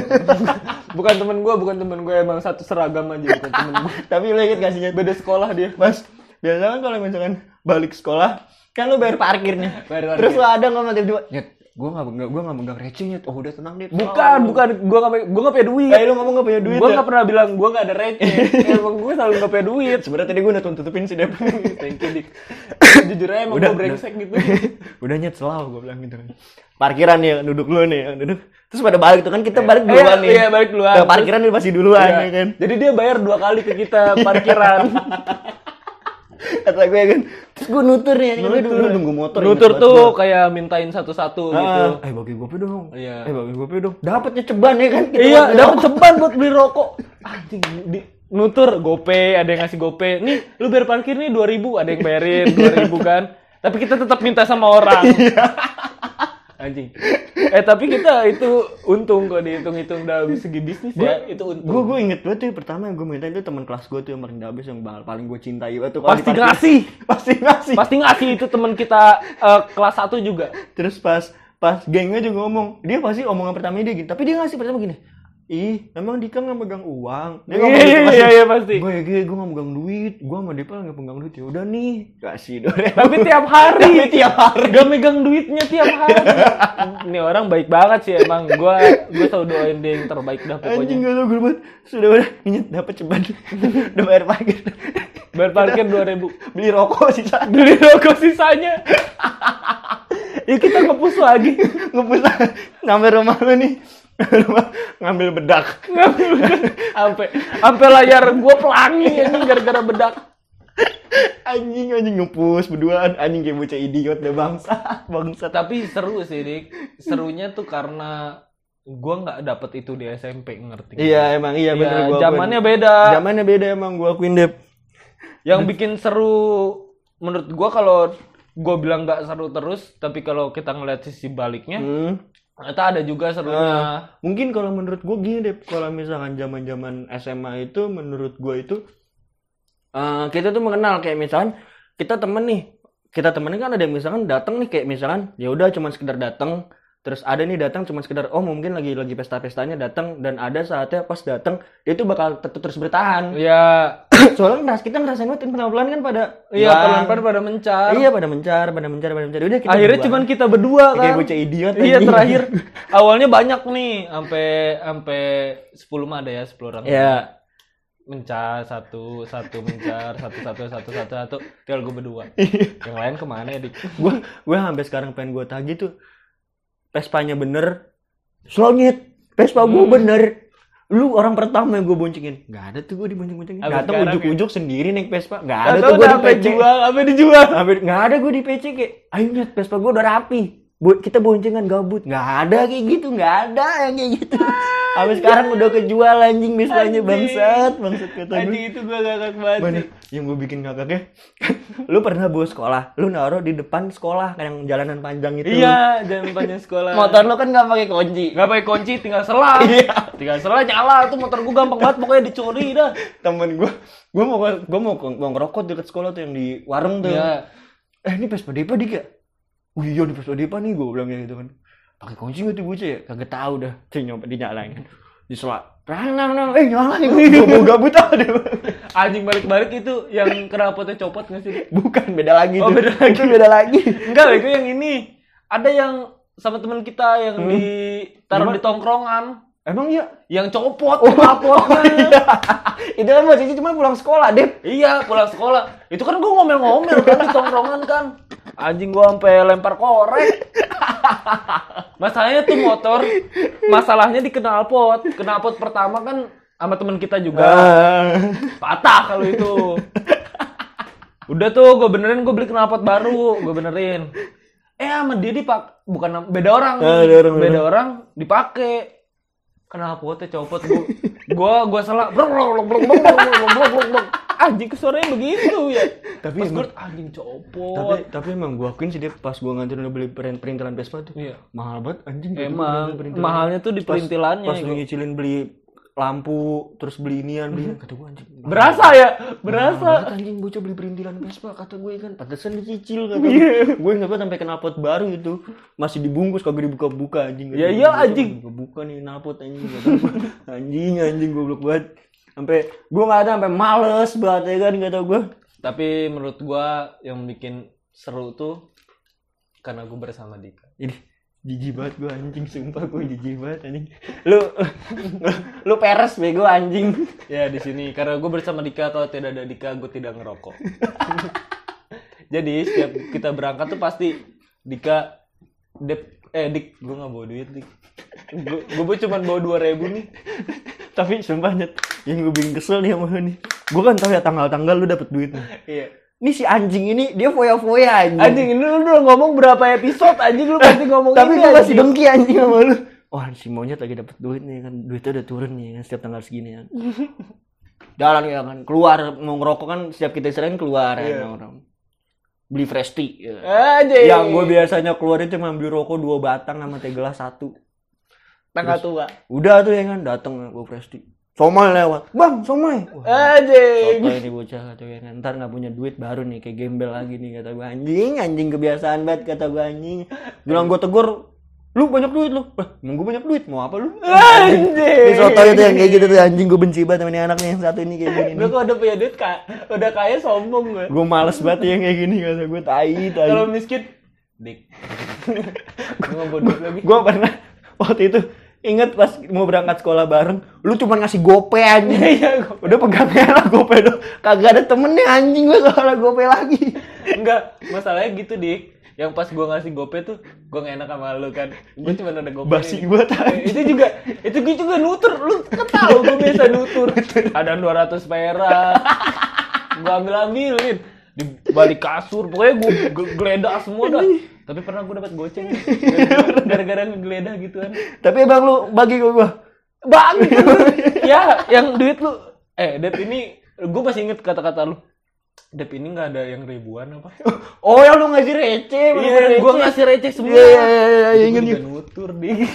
[0.98, 4.38] bukan temen gue bukan temen gue emang satu seragam aja bukan temen gue Tapi lu
[4.38, 6.04] inget gak sih beda sekolah dia Mas,
[6.38, 9.72] biasa kan kalau misalkan balik sekolah kan lu bayar parkir nih.
[9.84, 10.20] Bayar parkir.
[10.20, 13.34] Terus lu ada ngomong tiba-tiba, "Nyet, gua enggak megang gua enggak megang receh, Nyet." Oh,
[13.34, 13.88] udah tenang, Dit.
[13.90, 16.78] bukan bukan gue nggak gue nggak punya duit Kayak lu ngomong enggak punya duit.
[16.78, 16.94] gue ya?
[16.94, 18.32] nggak pernah bilang gue nggak ada receh
[18.70, 21.30] emang gue selalu nggak punya duit Sebenarnya tadi gua udah tutupin sih, Dep.
[21.80, 22.26] thank you dik
[23.08, 24.32] jujur aja emang Udah, gue brengsek gitu
[25.04, 26.28] udah nyet selalu gua bilang gitu kan.
[26.74, 28.38] Parkiran nih, yang duduk lu nih, yang duduk.
[28.66, 30.30] Terus pada balik tuh kan kita balik Iya, duluan nih.
[30.30, 30.94] iya, balik duluan.
[30.94, 32.18] Nah, parkiran dia pasti duluan Iya.
[32.18, 32.48] ya kan.
[32.58, 34.80] jadi dia bayar dua kali ke kita parkiran
[36.66, 37.20] Kata gue kan.
[37.54, 39.40] Terus gua nutur nih, kan gua dulu nunggu motor.
[39.44, 40.18] nutur tuh gua.
[40.24, 42.90] kayak mintain satu-satu gitu Ah, eh bagi gope dong.
[42.90, 43.28] Iya.
[43.28, 43.94] Eh bagi gope dong.
[44.02, 45.04] Dapatnya ceban ya kan.
[45.10, 46.88] Kita iya dapat ceban buat beli rokok
[47.22, 48.00] anjing di
[48.32, 52.46] nutur gope ada yang ngasih gope nih lu bayar parkir nih 2000 ada yang bayarin
[52.56, 53.22] 2000 kan
[53.64, 55.04] tapi kita tetap minta sama orang
[56.62, 56.88] anjing
[57.34, 58.48] eh tapi kita itu
[58.86, 62.88] untung kok dihitung-hitung dalam segi bisnis ya itu untung Gue gue inget banget tuh pertama
[62.88, 65.76] yang gue minta itu teman kelas gue tuh yang paling dabis yang paling gue cintai
[65.76, 66.00] banget tuh.
[66.00, 66.78] kalau pasti ngasih
[67.10, 67.74] Pasti ngasih.
[67.76, 70.46] pasti ngasih itu teman kita eh, kelas 1 juga
[70.78, 74.58] Terus pas pas gengnya juga ngomong, dia pasti omongan pertama dia gini, tapi dia ngasih
[74.58, 74.98] pertama gini.
[75.52, 77.44] Ih, emang Dika nggak megang uang?
[77.44, 78.74] Dia ngomong Iya, gitu iya, iya, iya, pasti.
[78.80, 81.92] Gue ya gue nggak megang duit, gue sama Depa nggak pegang duit ya udah nih,
[82.16, 82.72] kasih dong.
[82.96, 84.66] tapi tiap hari Tapi tiap hari.
[84.72, 86.16] gak megang duitnya tiap hari
[87.04, 88.80] ini orang baik banget sih emang gua
[89.12, 91.58] gua selalu doain dia yang terbaik dah pokoknya Anjing gak tau gue banget.
[91.84, 93.20] Sudah udah inget dapat ceban.
[93.92, 94.58] udah bayar parkir.
[95.36, 97.38] bayar parkir 2000 Beli rokok sisa.
[97.44, 98.72] beli rokok sisanya
[100.48, 101.60] ya kita ngepus lagi
[101.92, 102.20] Ngepus
[102.80, 103.72] ngambil rumah lu nih.
[104.42, 104.66] rumah
[104.98, 105.66] ngambil bedak.
[106.92, 107.26] sampai
[107.58, 110.14] sampai layar gua pelangi anjing gara-gara bedak
[111.44, 114.74] anjing anjing ngepus berduaan anjing kayak bocah idiot deh bangsa
[115.06, 116.64] bangsa tapi seru sih dik
[116.98, 118.40] serunya tuh karena
[118.82, 122.24] gua nggak dapet itu di SMP ngerti Iya emang iya bener Ya, gua akuin.
[122.24, 124.52] zamannya beda Zamannya beda emang gua akuin Dep.
[125.42, 126.78] yang bikin seru
[127.18, 127.98] menurut gua kalau
[128.52, 132.12] gua bilang nggak seru terus tapi kalau kita ngeliat sisi baliknya Hmm.
[132.52, 133.58] Ternyata ada juga serunya.
[133.58, 138.54] Ah, mungkin kalau menurut gue gini deh, kalau misalkan zaman zaman SMA itu menurut gue
[138.60, 138.76] itu
[139.96, 141.56] eh, kita tuh mengenal kayak misalkan
[141.96, 142.60] kita temen nih,
[143.12, 146.68] kita temen kan ada yang misalkan datang nih kayak misalkan ya udah cuma sekedar datang,
[147.02, 151.02] terus ada nih datang cuma sekedar oh mungkin lagi lagi pesta-pestanya datang dan ada saatnya
[151.02, 153.34] pas datang dia tuh bakal tetap terus bertahan.
[153.34, 153.62] ya
[154.38, 156.22] Soalnya ngeras kita ngerasain banget pelan-pelan kan pada
[156.54, 159.42] iya pelan-pelan pada mencar Iya pada mencar, pada mencar, pada mencar.
[159.42, 161.74] Udah kita akhirnya cuman kita berdua kayak kan bocah idiot.
[161.76, 162.06] iya anjing.
[162.06, 162.40] terakhir
[162.98, 164.46] awalnya banyak nih sampai
[164.78, 165.20] sampai
[165.74, 167.14] 10 mah ada ya 10 orang Iya.
[168.02, 172.22] mencar satu satu mencar satu satu satu satu satu tinggal gue berdua
[172.82, 175.92] yang lain ke mana ya dik gue gue sampai sekarang pengen gue tagih tuh
[176.92, 177.90] Vespanya bener
[178.44, 178.96] Slonyet
[179.32, 179.90] Vespa gue Hmm.
[179.90, 180.22] bener.
[180.88, 182.44] Lu orang pertama yang gue boncengin.
[182.44, 183.64] Nggak ada tuh gue dibonceng-boncengin.
[183.64, 187.44] Datang sekarang ujuk-ujuk sendiri naik Vespa nggak ada tuh gue di PC jual sampai dijual.
[187.48, 190.42] Sampai- nggak ada gue di PC kayak ayo net Vespa gue udah rapi.
[190.76, 192.04] Buat kita boncengan gabut.
[192.04, 194.36] Nggak ada kayak gitu nggak ada yang kayak gitu
[194.92, 197.00] Sampai sekarang udah kejual anjing Anjing.
[197.00, 199.80] bangsat bangsat kata gue anjing itu gue gak banget Mana?
[200.12, 200.98] Yang gue bikin ngakaknya,
[201.92, 205.48] lu pernah bawa sekolah, lu naruh di depan sekolah kan yang jalanan panjang itu.
[205.56, 208.26] iya jangan panjang sekolah Motor lu kan nggak pakai kunci.
[208.32, 209.96] nggak pakai kunci tinggal selah Iya.
[210.12, 213.70] tinggal selah nyala tuh motor gue gampang banget pokoknya dicuri dah Temen gue,
[214.12, 217.10] gue mau gue mau mau ngerokok deket sekolah tuh yang di warung tuh.
[217.10, 217.48] Iya.
[218.02, 219.02] Eh ini Vespa Depa dik ya?
[219.72, 221.48] Wih iya ini Vespa Depa nih gue bilang kayak gitu kan.
[222.02, 222.98] Pakai kunci nggak tuh bocah ya?
[223.06, 223.72] Kagak tahu dah.
[223.86, 224.74] Tuh nyoba dinyalain.
[225.30, 225.86] Diselak.
[225.86, 226.50] Nang nang nang.
[226.52, 227.06] Eh nyalain.
[227.06, 228.26] Gue mau gabut aja.
[228.98, 232.76] anjing balik-balik itu yang knalpotnya copot nggak sih Bukan beda lagi Oh, tuh.
[232.76, 233.14] beda lagi.
[233.14, 233.80] Itu beda lagi.
[234.10, 234.92] enggak itu yang ini
[235.46, 235.92] ada yang
[236.34, 237.48] sama teman kita yang Hmm.
[237.48, 239.24] ditaruh di tongkrongan
[239.62, 240.10] Emang iya?
[240.26, 242.22] yang copot Oh, knalpotnya iya.
[242.98, 244.58] itu kan posisi cuma pulang sekolah, Dep.
[244.60, 245.86] Iya, pulang sekolah.
[245.86, 248.04] Itu kan gue ngomel-ngomel kan di tongkrongan kan.
[248.56, 250.52] Anjing gua sampai lempar korek.
[252.02, 253.00] Masalahnya tuh motor,
[253.70, 255.06] masalahnya di knalpot.
[255.14, 256.16] Knalpot pertama kan
[256.58, 257.42] sama teman kita juga.
[257.42, 258.06] Ah.
[258.62, 259.54] Patah kalau itu.
[261.30, 264.10] Udah tuh gue benerin, gue beli knalpot baru, gue benerin.
[264.74, 267.88] Eh sama dia dipak, bukan beda orang, ah, beda orang, beda orang
[268.18, 268.90] dipakai
[269.70, 270.84] knalpotnya copot gue,
[271.30, 272.10] gue gue salah,
[274.42, 275.84] Anjing suaranya begitu ya.
[276.18, 277.76] Tapi Pas emang- gue anjing copot.
[277.76, 281.02] tapi tapi emang gua akuin sih dia pas gua nganterin lu beli perin- perintilan Vespa
[281.02, 281.38] tuh Iya.
[281.50, 284.44] mahal banget anjing Emang mahalnya tuh di Pas- perintilannya.
[284.44, 285.36] pas lu nyicilin beli
[285.92, 286.40] lampu
[286.74, 289.90] terus beli inian beli kata gua anjing mahal Berasa ya, banget berasa.
[290.08, 293.50] anjing bocah beli perintilan Vespa kata gue kan pantesan dicicil kata Iya.
[293.68, 298.40] gue gue nggak sampai knalpot baru itu masih dibungkus kagak dibuka-buka anjing Ya iya, anjing.
[298.42, 299.68] buka nih knalpot anjing
[300.48, 301.92] anjing anjing goblok banget
[302.32, 305.20] sampai gue nggak ada sampai males banget ya kan kata gue
[305.62, 308.74] Tapi menurut gua yang bikin seru tuh
[309.62, 310.66] karena gue bersama Dika.
[310.74, 310.90] Ini
[311.42, 313.86] jijik banget gue anjing sumpah gue jijik banget anjing.
[314.26, 314.42] Lu
[315.70, 317.06] lu peres bego anjing.
[317.30, 320.54] Ya di sini karena gue bersama Dika kalau tidak ada Dika gue tidak ngerokok.
[322.34, 324.18] Jadi setiap kita berangkat tuh pasti
[324.66, 325.22] Dika
[325.78, 327.66] Dep, eh Dik gue nggak bawa duit Dik.
[328.72, 330.08] Gue cuma bawa dua ribu nih.
[330.92, 331.72] Tapi sumpah nyet
[332.04, 333.36] yang gue bikin kesel nih sama nih.
[333.68, 335.46] Gue kan tahu ya tanggal-tanggal lu dapet duit nih.
[335.68, 335.86] Iya.
[336.22, 338.20] Ini si anjing ini dia foya-foya anjing.
[338.22, 342.04] Anjing ini lu udah ngomong berapa episode anjing lu pasti ngomong Tapi gue masih dengki
[342.06, 342.76] anjing sama lu.
[343.12, 344.74] Wah si monyet lagi dapet duit nih kan.
[344.86, 346.66] Duitnya udah turun nih kan setiap tanggal segini kan.
[348.00, 348.58] Jalan ya kan.
[348.64, 351.24] Keluar mau ngerokok kan setiap kita sering keluar Iya.
[351.24, 351.60] ya orang.
[352.52, 353.10] Beli fresh tea.
[353.18, 353.36] ya.
[353.82, 357.56] Yang gue biasanya keluarin cuma beli rokok dua batang sama teh gelas satu.
[358.52, 359.04] Tengah tua.
[359.32, 361.02] Udah tuh ya kan dateng gue fresh tea.
[361.32, 362.12] Somai lewat.
[362.12, 362.84] Bang, somai.
[363.08, 364.04] Anjing.
[364.04, 365.16] Soto ini bocah kata gue kan.
[365.24, 369.08] Ntar nggak punya duit baru nih kayak gembel lagi nih kata gue anjing anjing kebiasaan
[369.08, 369.98] banget kata gue anjing.
[370.44, 371.32] Bilang gue tegur
[371.72, 372.52] lu banyak duit lu.
[372.52, 373.96] Lah, emang gue banyak duit mau apa lu?
[374.04, 374.76] Anjing.
[374.76, 377.62] Ini soto itu yang kayak gitu tuh anjing gue benci banget sama ini anaknya yang
[377.64, 378.32] satu ini kayak gini.
[378.36, 379.38] Lu kok udah punya duit kak,
[379.72, 380.84] udah kaya sombong gue.
[380.92, 383.28] Gue males banget yang kayak gini kata gue tai tai.
[383.32, 383.88] Kalau miskin,
[384.36, 384.68] dik.
[386.12, 386.80] gue lagi.
[386.84, 387.32] Gue pernah
[387.80, 388.20] waktu itu
[388.62, 391.58] inget pas mau berangkat sekolah bareng, lu cuma ngasih gope.
[391.82, 393.98] Iya, gua- Udah pegangnya lah gope dong.
[394.18, 396.62] Kagak ada temennya anjing gue soalnya gope lagi.
[397.08, 397.58] enggak.
[397.68, 398.60] Masalahnya gitu dik.
[398.92, 401.48] Yang pas gue ngasih gope tuh, gue gak enak sama lu kan.
[401.74, 402.46] Gue cuma ada gope.
[402.46, 403.86] Basi banget, Eh, Itu juga,
[404.20, 405.12] itu gue juga nutur.
[405.18, 406.88] Lu kan tahu gue biasa nutur.
[407.32, 408.74] Ada 200 perak.
[409.74, 410.76] Gue ambil ambilin
[411.12, 412.28] di balik kasur.
[412.28, 412.54] Pokoknya
[412.86, 414.04] gue geledah semua dah.
[414.42, 415.46] Tapi pernah gue dapat goceng
[416.50, 417.70] gara-gara ngegeledah gituan.
[417.98, 419.28] Tapi emang lu bagi ke gua.
[419.82, 420.18] Bang,
[421.10, 422.14] ya yang duit lu.
[422.54, 424.76] Eh, Dep ini gue masih inget kata-kata lu.
[425.50, 427.10] Dep ini nggak ada yang ribuan apa?
[427.60, 430.32] Oh, yang lu ngasih receh, Iya, gue ngasih receh semua.
[430.32, 430.84] Iya, iya, iya,
[431.18, 431.60] iya, juga inget.
[431.62, 432.30] nutur di.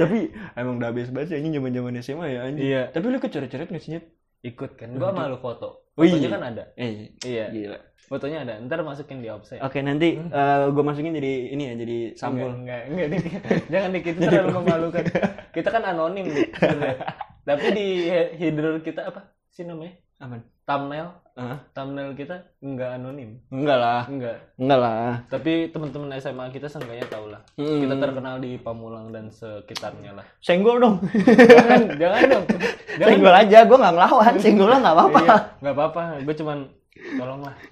[0.00, 0.18] Tapi
[0.58, 2.64] emang udah habis banget sih anjing zaman-zaman SMA ya anjing.
[2.66, 2.82] Iya.
[2.90, 4.04] Tapi lu kecoret-coret nggak sih, Nyet?
[4.44, 5.88] Ikut kan, gue malu foto.
[5.94, 6.34] Oh, Fotonya iya.
[6.34, 6.64] kan ada.
[6.76, 6.90] Eh,
[7.24, 7.78] Iya, gila.
[8.06, 8.54] Fotonya ada.
[8.60, 9.60] Ntar masukin di offset.
[9.60, 12.52] Oke, nanti eh, gua masukin jadi ini ya, jadi sampul.
[12.52, 13.22] Enggak, enggak, enggak.
[13.72, 15.04] Jangan dikit itu terlalu memalukan.
[15.50, 16.48] Kita kan anonim nih.
[17.44, 19.94] Tapi di he- header kita apa sih namanya?
[20.22, 20.40] Aman.
[20.64, 21.08] Thumbnail.
[21.34, 23.42] Ah, Thumbnail kita enggak anonim.
[23.50, 24.02] enggak lah.
[24.08, 24.36] Enggak.
[24.56, 25.12] Enggak lah.
[25.28, 27.42] Tapi teman-teman SMA kita seenggaknya tahu lah.
[27.58, 27.82] Hmm.
[27.84, 30.24] Kita terkenal di Pamulang dan sekitarnya lah.
[30.40, 30.96] Senggol dong.
[31.12, 32.44] Jangan, jangan dong.
[32.48, 33.08] Jangan.
[33.12, 34.34] Senggol aja, gua nggak ngelawan.
[34.46, 35.20] Senggol lah nggak apa-apa.
[35.20, 36.02] Iya, nggak apa-apa.
[36.22, 36.58] Gue cuman
[36.94, 37.54] tolonglah.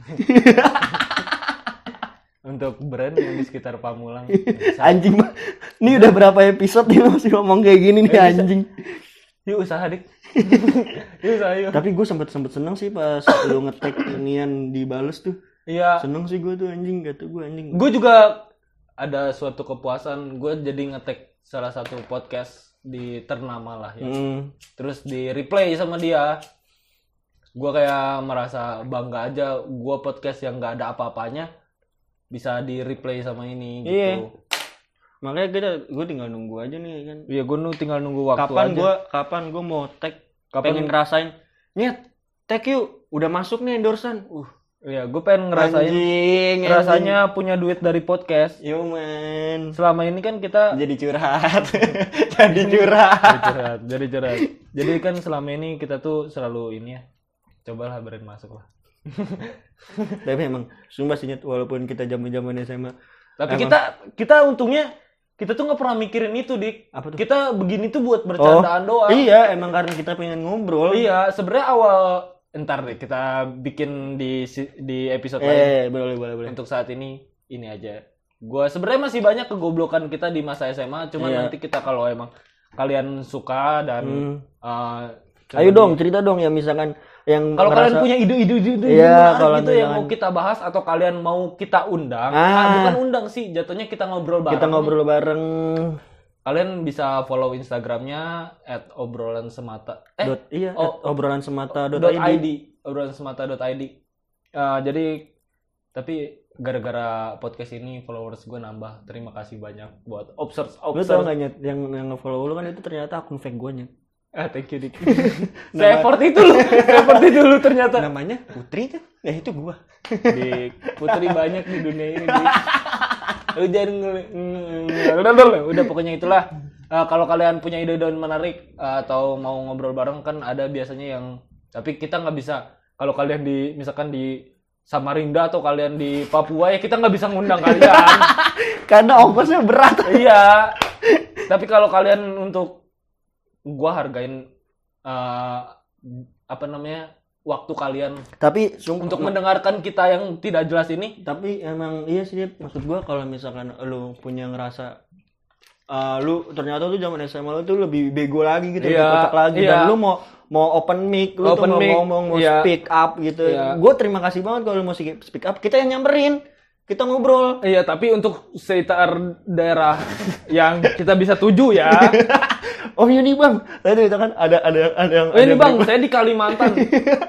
[2.42, 4.26] Untuk brand yang di sekitar Pamulang.
[4.82, 5.30] Anjing mah.
[5.78, 8.62] Ini udah berapa episode nih masih ngomong kayak gini nih anjing.
[9.46, 10.02] Yuk usaha dik.
[11.22, 11.70] yuk usaha yuk.
[11.70, 15.38] Tapi gue sempet sempet seneng sih pas lu ngetek inian dibales tuh.
[15.70, 16.02] Iya.
[16.02, 17.78] Seneng sih gue tuh anjing, gak tuh gue anjing.
[17.78, 18.46] Gue juga
[18.98, 20.42] ada suatu kepuasan.
[20.42, 24.06] Gue jadi ngetek salah satu podcast di ternama lah ya.
[24.06, 24.50] Hmm.
[24.74, 26.42] Terus di replay sama dia.
[27.52, 29.46] Gue kayak merasa bangga aja.
[29.60, 31.52] Gue podcast yang nggak ada apa-apanya
[32.26, 33.92] bisa di replay sama ini gitu.
[33.92, 34.12] Iya.
[35.20, 37.18] Makanya kita gue tinggal nunggu aja nih kan.
[37.28, 38.74] Iya, gue nu tinggal nunggu waktu Kapan aja.
[38.74, 40.14] gue kapan gue mau tag
[40.48, 41.28] Kapan- pengen ngerasain
[41.72, 41.96] nyet
[42.44, 44.48] tag yuk udah masuk nih endorsan uh
[44.82, 48.58] Iya, gue pengen ngerasain anjing, rasanya punya duit dari podcast.
[48.58, 51.70] yo man Selama ini kan kita jadi curhat
[52.34, 54.38] jadi curhat jadi curhat, jadi curhat.
[54.74, 57.00] Jadi kan selama ini kita tuh selalu ini ya.
[57.62, 58.66] Cobalah brand masuk lah.
[60.22, 62.92] tapi emang sumpah sih walaupun kita zaman zaman SMA
[63.34, 63.62] Tapi Emang.
[63.64, 63.78] kita
[64.14, 64.94] kita untungnya
[65.34, 66.92] kita tuh nggak pernah mikirin itu dik.
[66.92, 69.10] apa tuh Kita begini tuh buat bercandaan doang.
[69.10, 71.98] iya emang karena kita pengen ngobrol Iya, sebenarnya awal
[72.52, 73.22] entar deh kita
[73.58, 74.44] bikin di
[74.78, 75.50] di episode lain.
[75.50, 78.04] eh boleh boleh boleh Untuk saat ini ini aja.
[78.38, 81.38] Gua sebenarnya masih banyak kegoblokan kita di masa SMA, cuman Iya.
[81.40, 82.30] nanti kita kalau emang
[82.72, 84.36] kalian suka dan Hmm.
[84.60, 85.10] uh,
[85.52, 86.94] ayo dong cerita dong ya misalkan
[87.24, 90.58] yang Kalau kalian ngerasa- punya ide-ide ide Iya, menarik kalau gitu yang mau kita bahas
[90.58, 92.42] atau kalian mau kita undang, Ah.
[92.42, 94.54] ah, bukan undang sih, jatuhnya kita ngobrol bareng.
[94.54, 95.44] kita ngobrol bareng
[96.42, 98.22] Kalian bisa follow Instagramnya
[98.66, 100.02] at obrolan semata.
[100.18, 102.18] Eh, dot iya oh, obrolan semata dot ID.
[102.34, 102.46] id
[102.82, 104.02] obrolan semata dot id.
[104.50, 105.30] Uh, jadi
[105.90, 106.14] tapi
[106.52, 109.06] gara-gara podcast ini followers gue nambah.
[109.06, 111.22] Terima kasih banyak buat observe lu tau observe.
[111.22, 113.90] gak Nyet, yang yang nge-follow lu kan itu ternyata akun fake gue Nyet.
[114.32, 114.96] Ah, thank you Dik.
[115.76, 118.00] Saya effort itu lu, effort itu lu ternyata.
[118.00, 119.76] namanya Putri kan ya itu gua
[120.08, 122.26] Dik, putri banyak di dunia ini.
[122.26, 122.48] Dik.
[123.60, 124.28] Lu jangan nge-
[125.68, 126.48] udah pokoknya itulah.
[126.92, 131.24] Eh, kalau kalian punya ide-ide menarik eh, atau mau ngobrol bareng kan ada biasanya yang
[131.68, 132.76] tapi kita nggak bisa.
[132.96, 134.48] Kalau kalian di misalkan di
[134.82, 137.94] Samarinda atau kalian di Papua ya kita nggak bisa ngundang kalian.
[138.90, 140.72] karena ongkosnya berat iya.
[141.46, 142.81] Tapi kalau kalian untuk
[143.62, 144.46] gua hargain
[145.02, 145.60] eh,
[146.46, 152.06] apa namanya waktu kalian tapi sumpah untuk mendengarkan kita yang tidak jelas ini tapi emang
[152.06, 155.02] iya sih maksud gua kalau misalkan lu punya ngerasa
[155.90, 159.34] eh, lu ternyata tuh zaman SMA lu tuh lebih bego lagi gitu lebih Iya, kocak
[159.34, 159.70] lagi iya.
[159.74, 162.60] dan lu mau mau open mic lu tuh Open mau mic, ngomong mau iya.
[162.60, 163.74] speak up gitu Iya.
[163.80, 166.44] gue terima kasih banget kalau lu mau speak up kita yang nyamperin
[166.82, 169.16] kita ngobrol Iya, tapi untuk sekitar
[169.48, 169.96] daerah
[170.50, 171.88] yang kita bisa tuju ya.
[173.02, 175.72] oh iya nih bang tadi itu kan ada ada ada yang Oh, ini ada bang,
[175.74, 176.70] yang- saya di Kalimantan.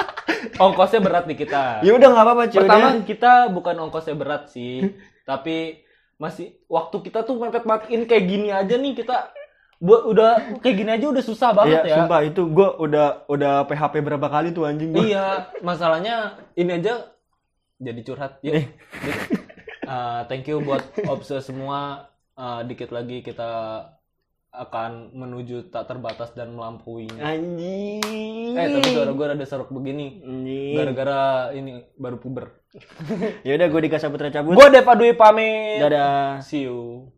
[0.64, 1.82] Ongkosnya berat di kita.
[1.82, 4.86] ya udah nggak apa-apa cuy Pertama kita bukan ongkosnya berat sih,
[5.30, 5.82] tapi
[6.22, 9.34] masih waktu kita tuh mepet ini kayak gini aja nih kita
[9.84, 11.96] buat udah kayak gini aja udah susah banget Iya, ya.
[12.00, 15.04] sumpah itu gue udah udah PHP berapa kali tuh anjing gua.
[15.04, 15.28] Iya,
[15.60, 17.12] masalahnya ini aja
[17.82, 18.40] jadi curhat.
[18.46, 18.48] Eh.
[18.48, 18.64] Ya.
[19.84, 22.08] Uh, thank you buat obse semua.
[22.34, 23.84] Uh, dikit lagi kita
[24.54, 27.26] akan menuju tak terbatas dan melampauinya.
[27.26, 28.54] Anjing.
[28.54, 30.22] Eh, tapi suara gue rada seruk begini.
[30.22, 30.78] Anjing.
[30.78, 32.54] Gara-gara ini baru puber.
[33.46, 34.54] Ya udah gue dikasih putra cabut.
[34.54, 35.82] Gue Deva Dwi pamit.
[35.82, 36.42] Dadah.
[36.46, 37.10] See you.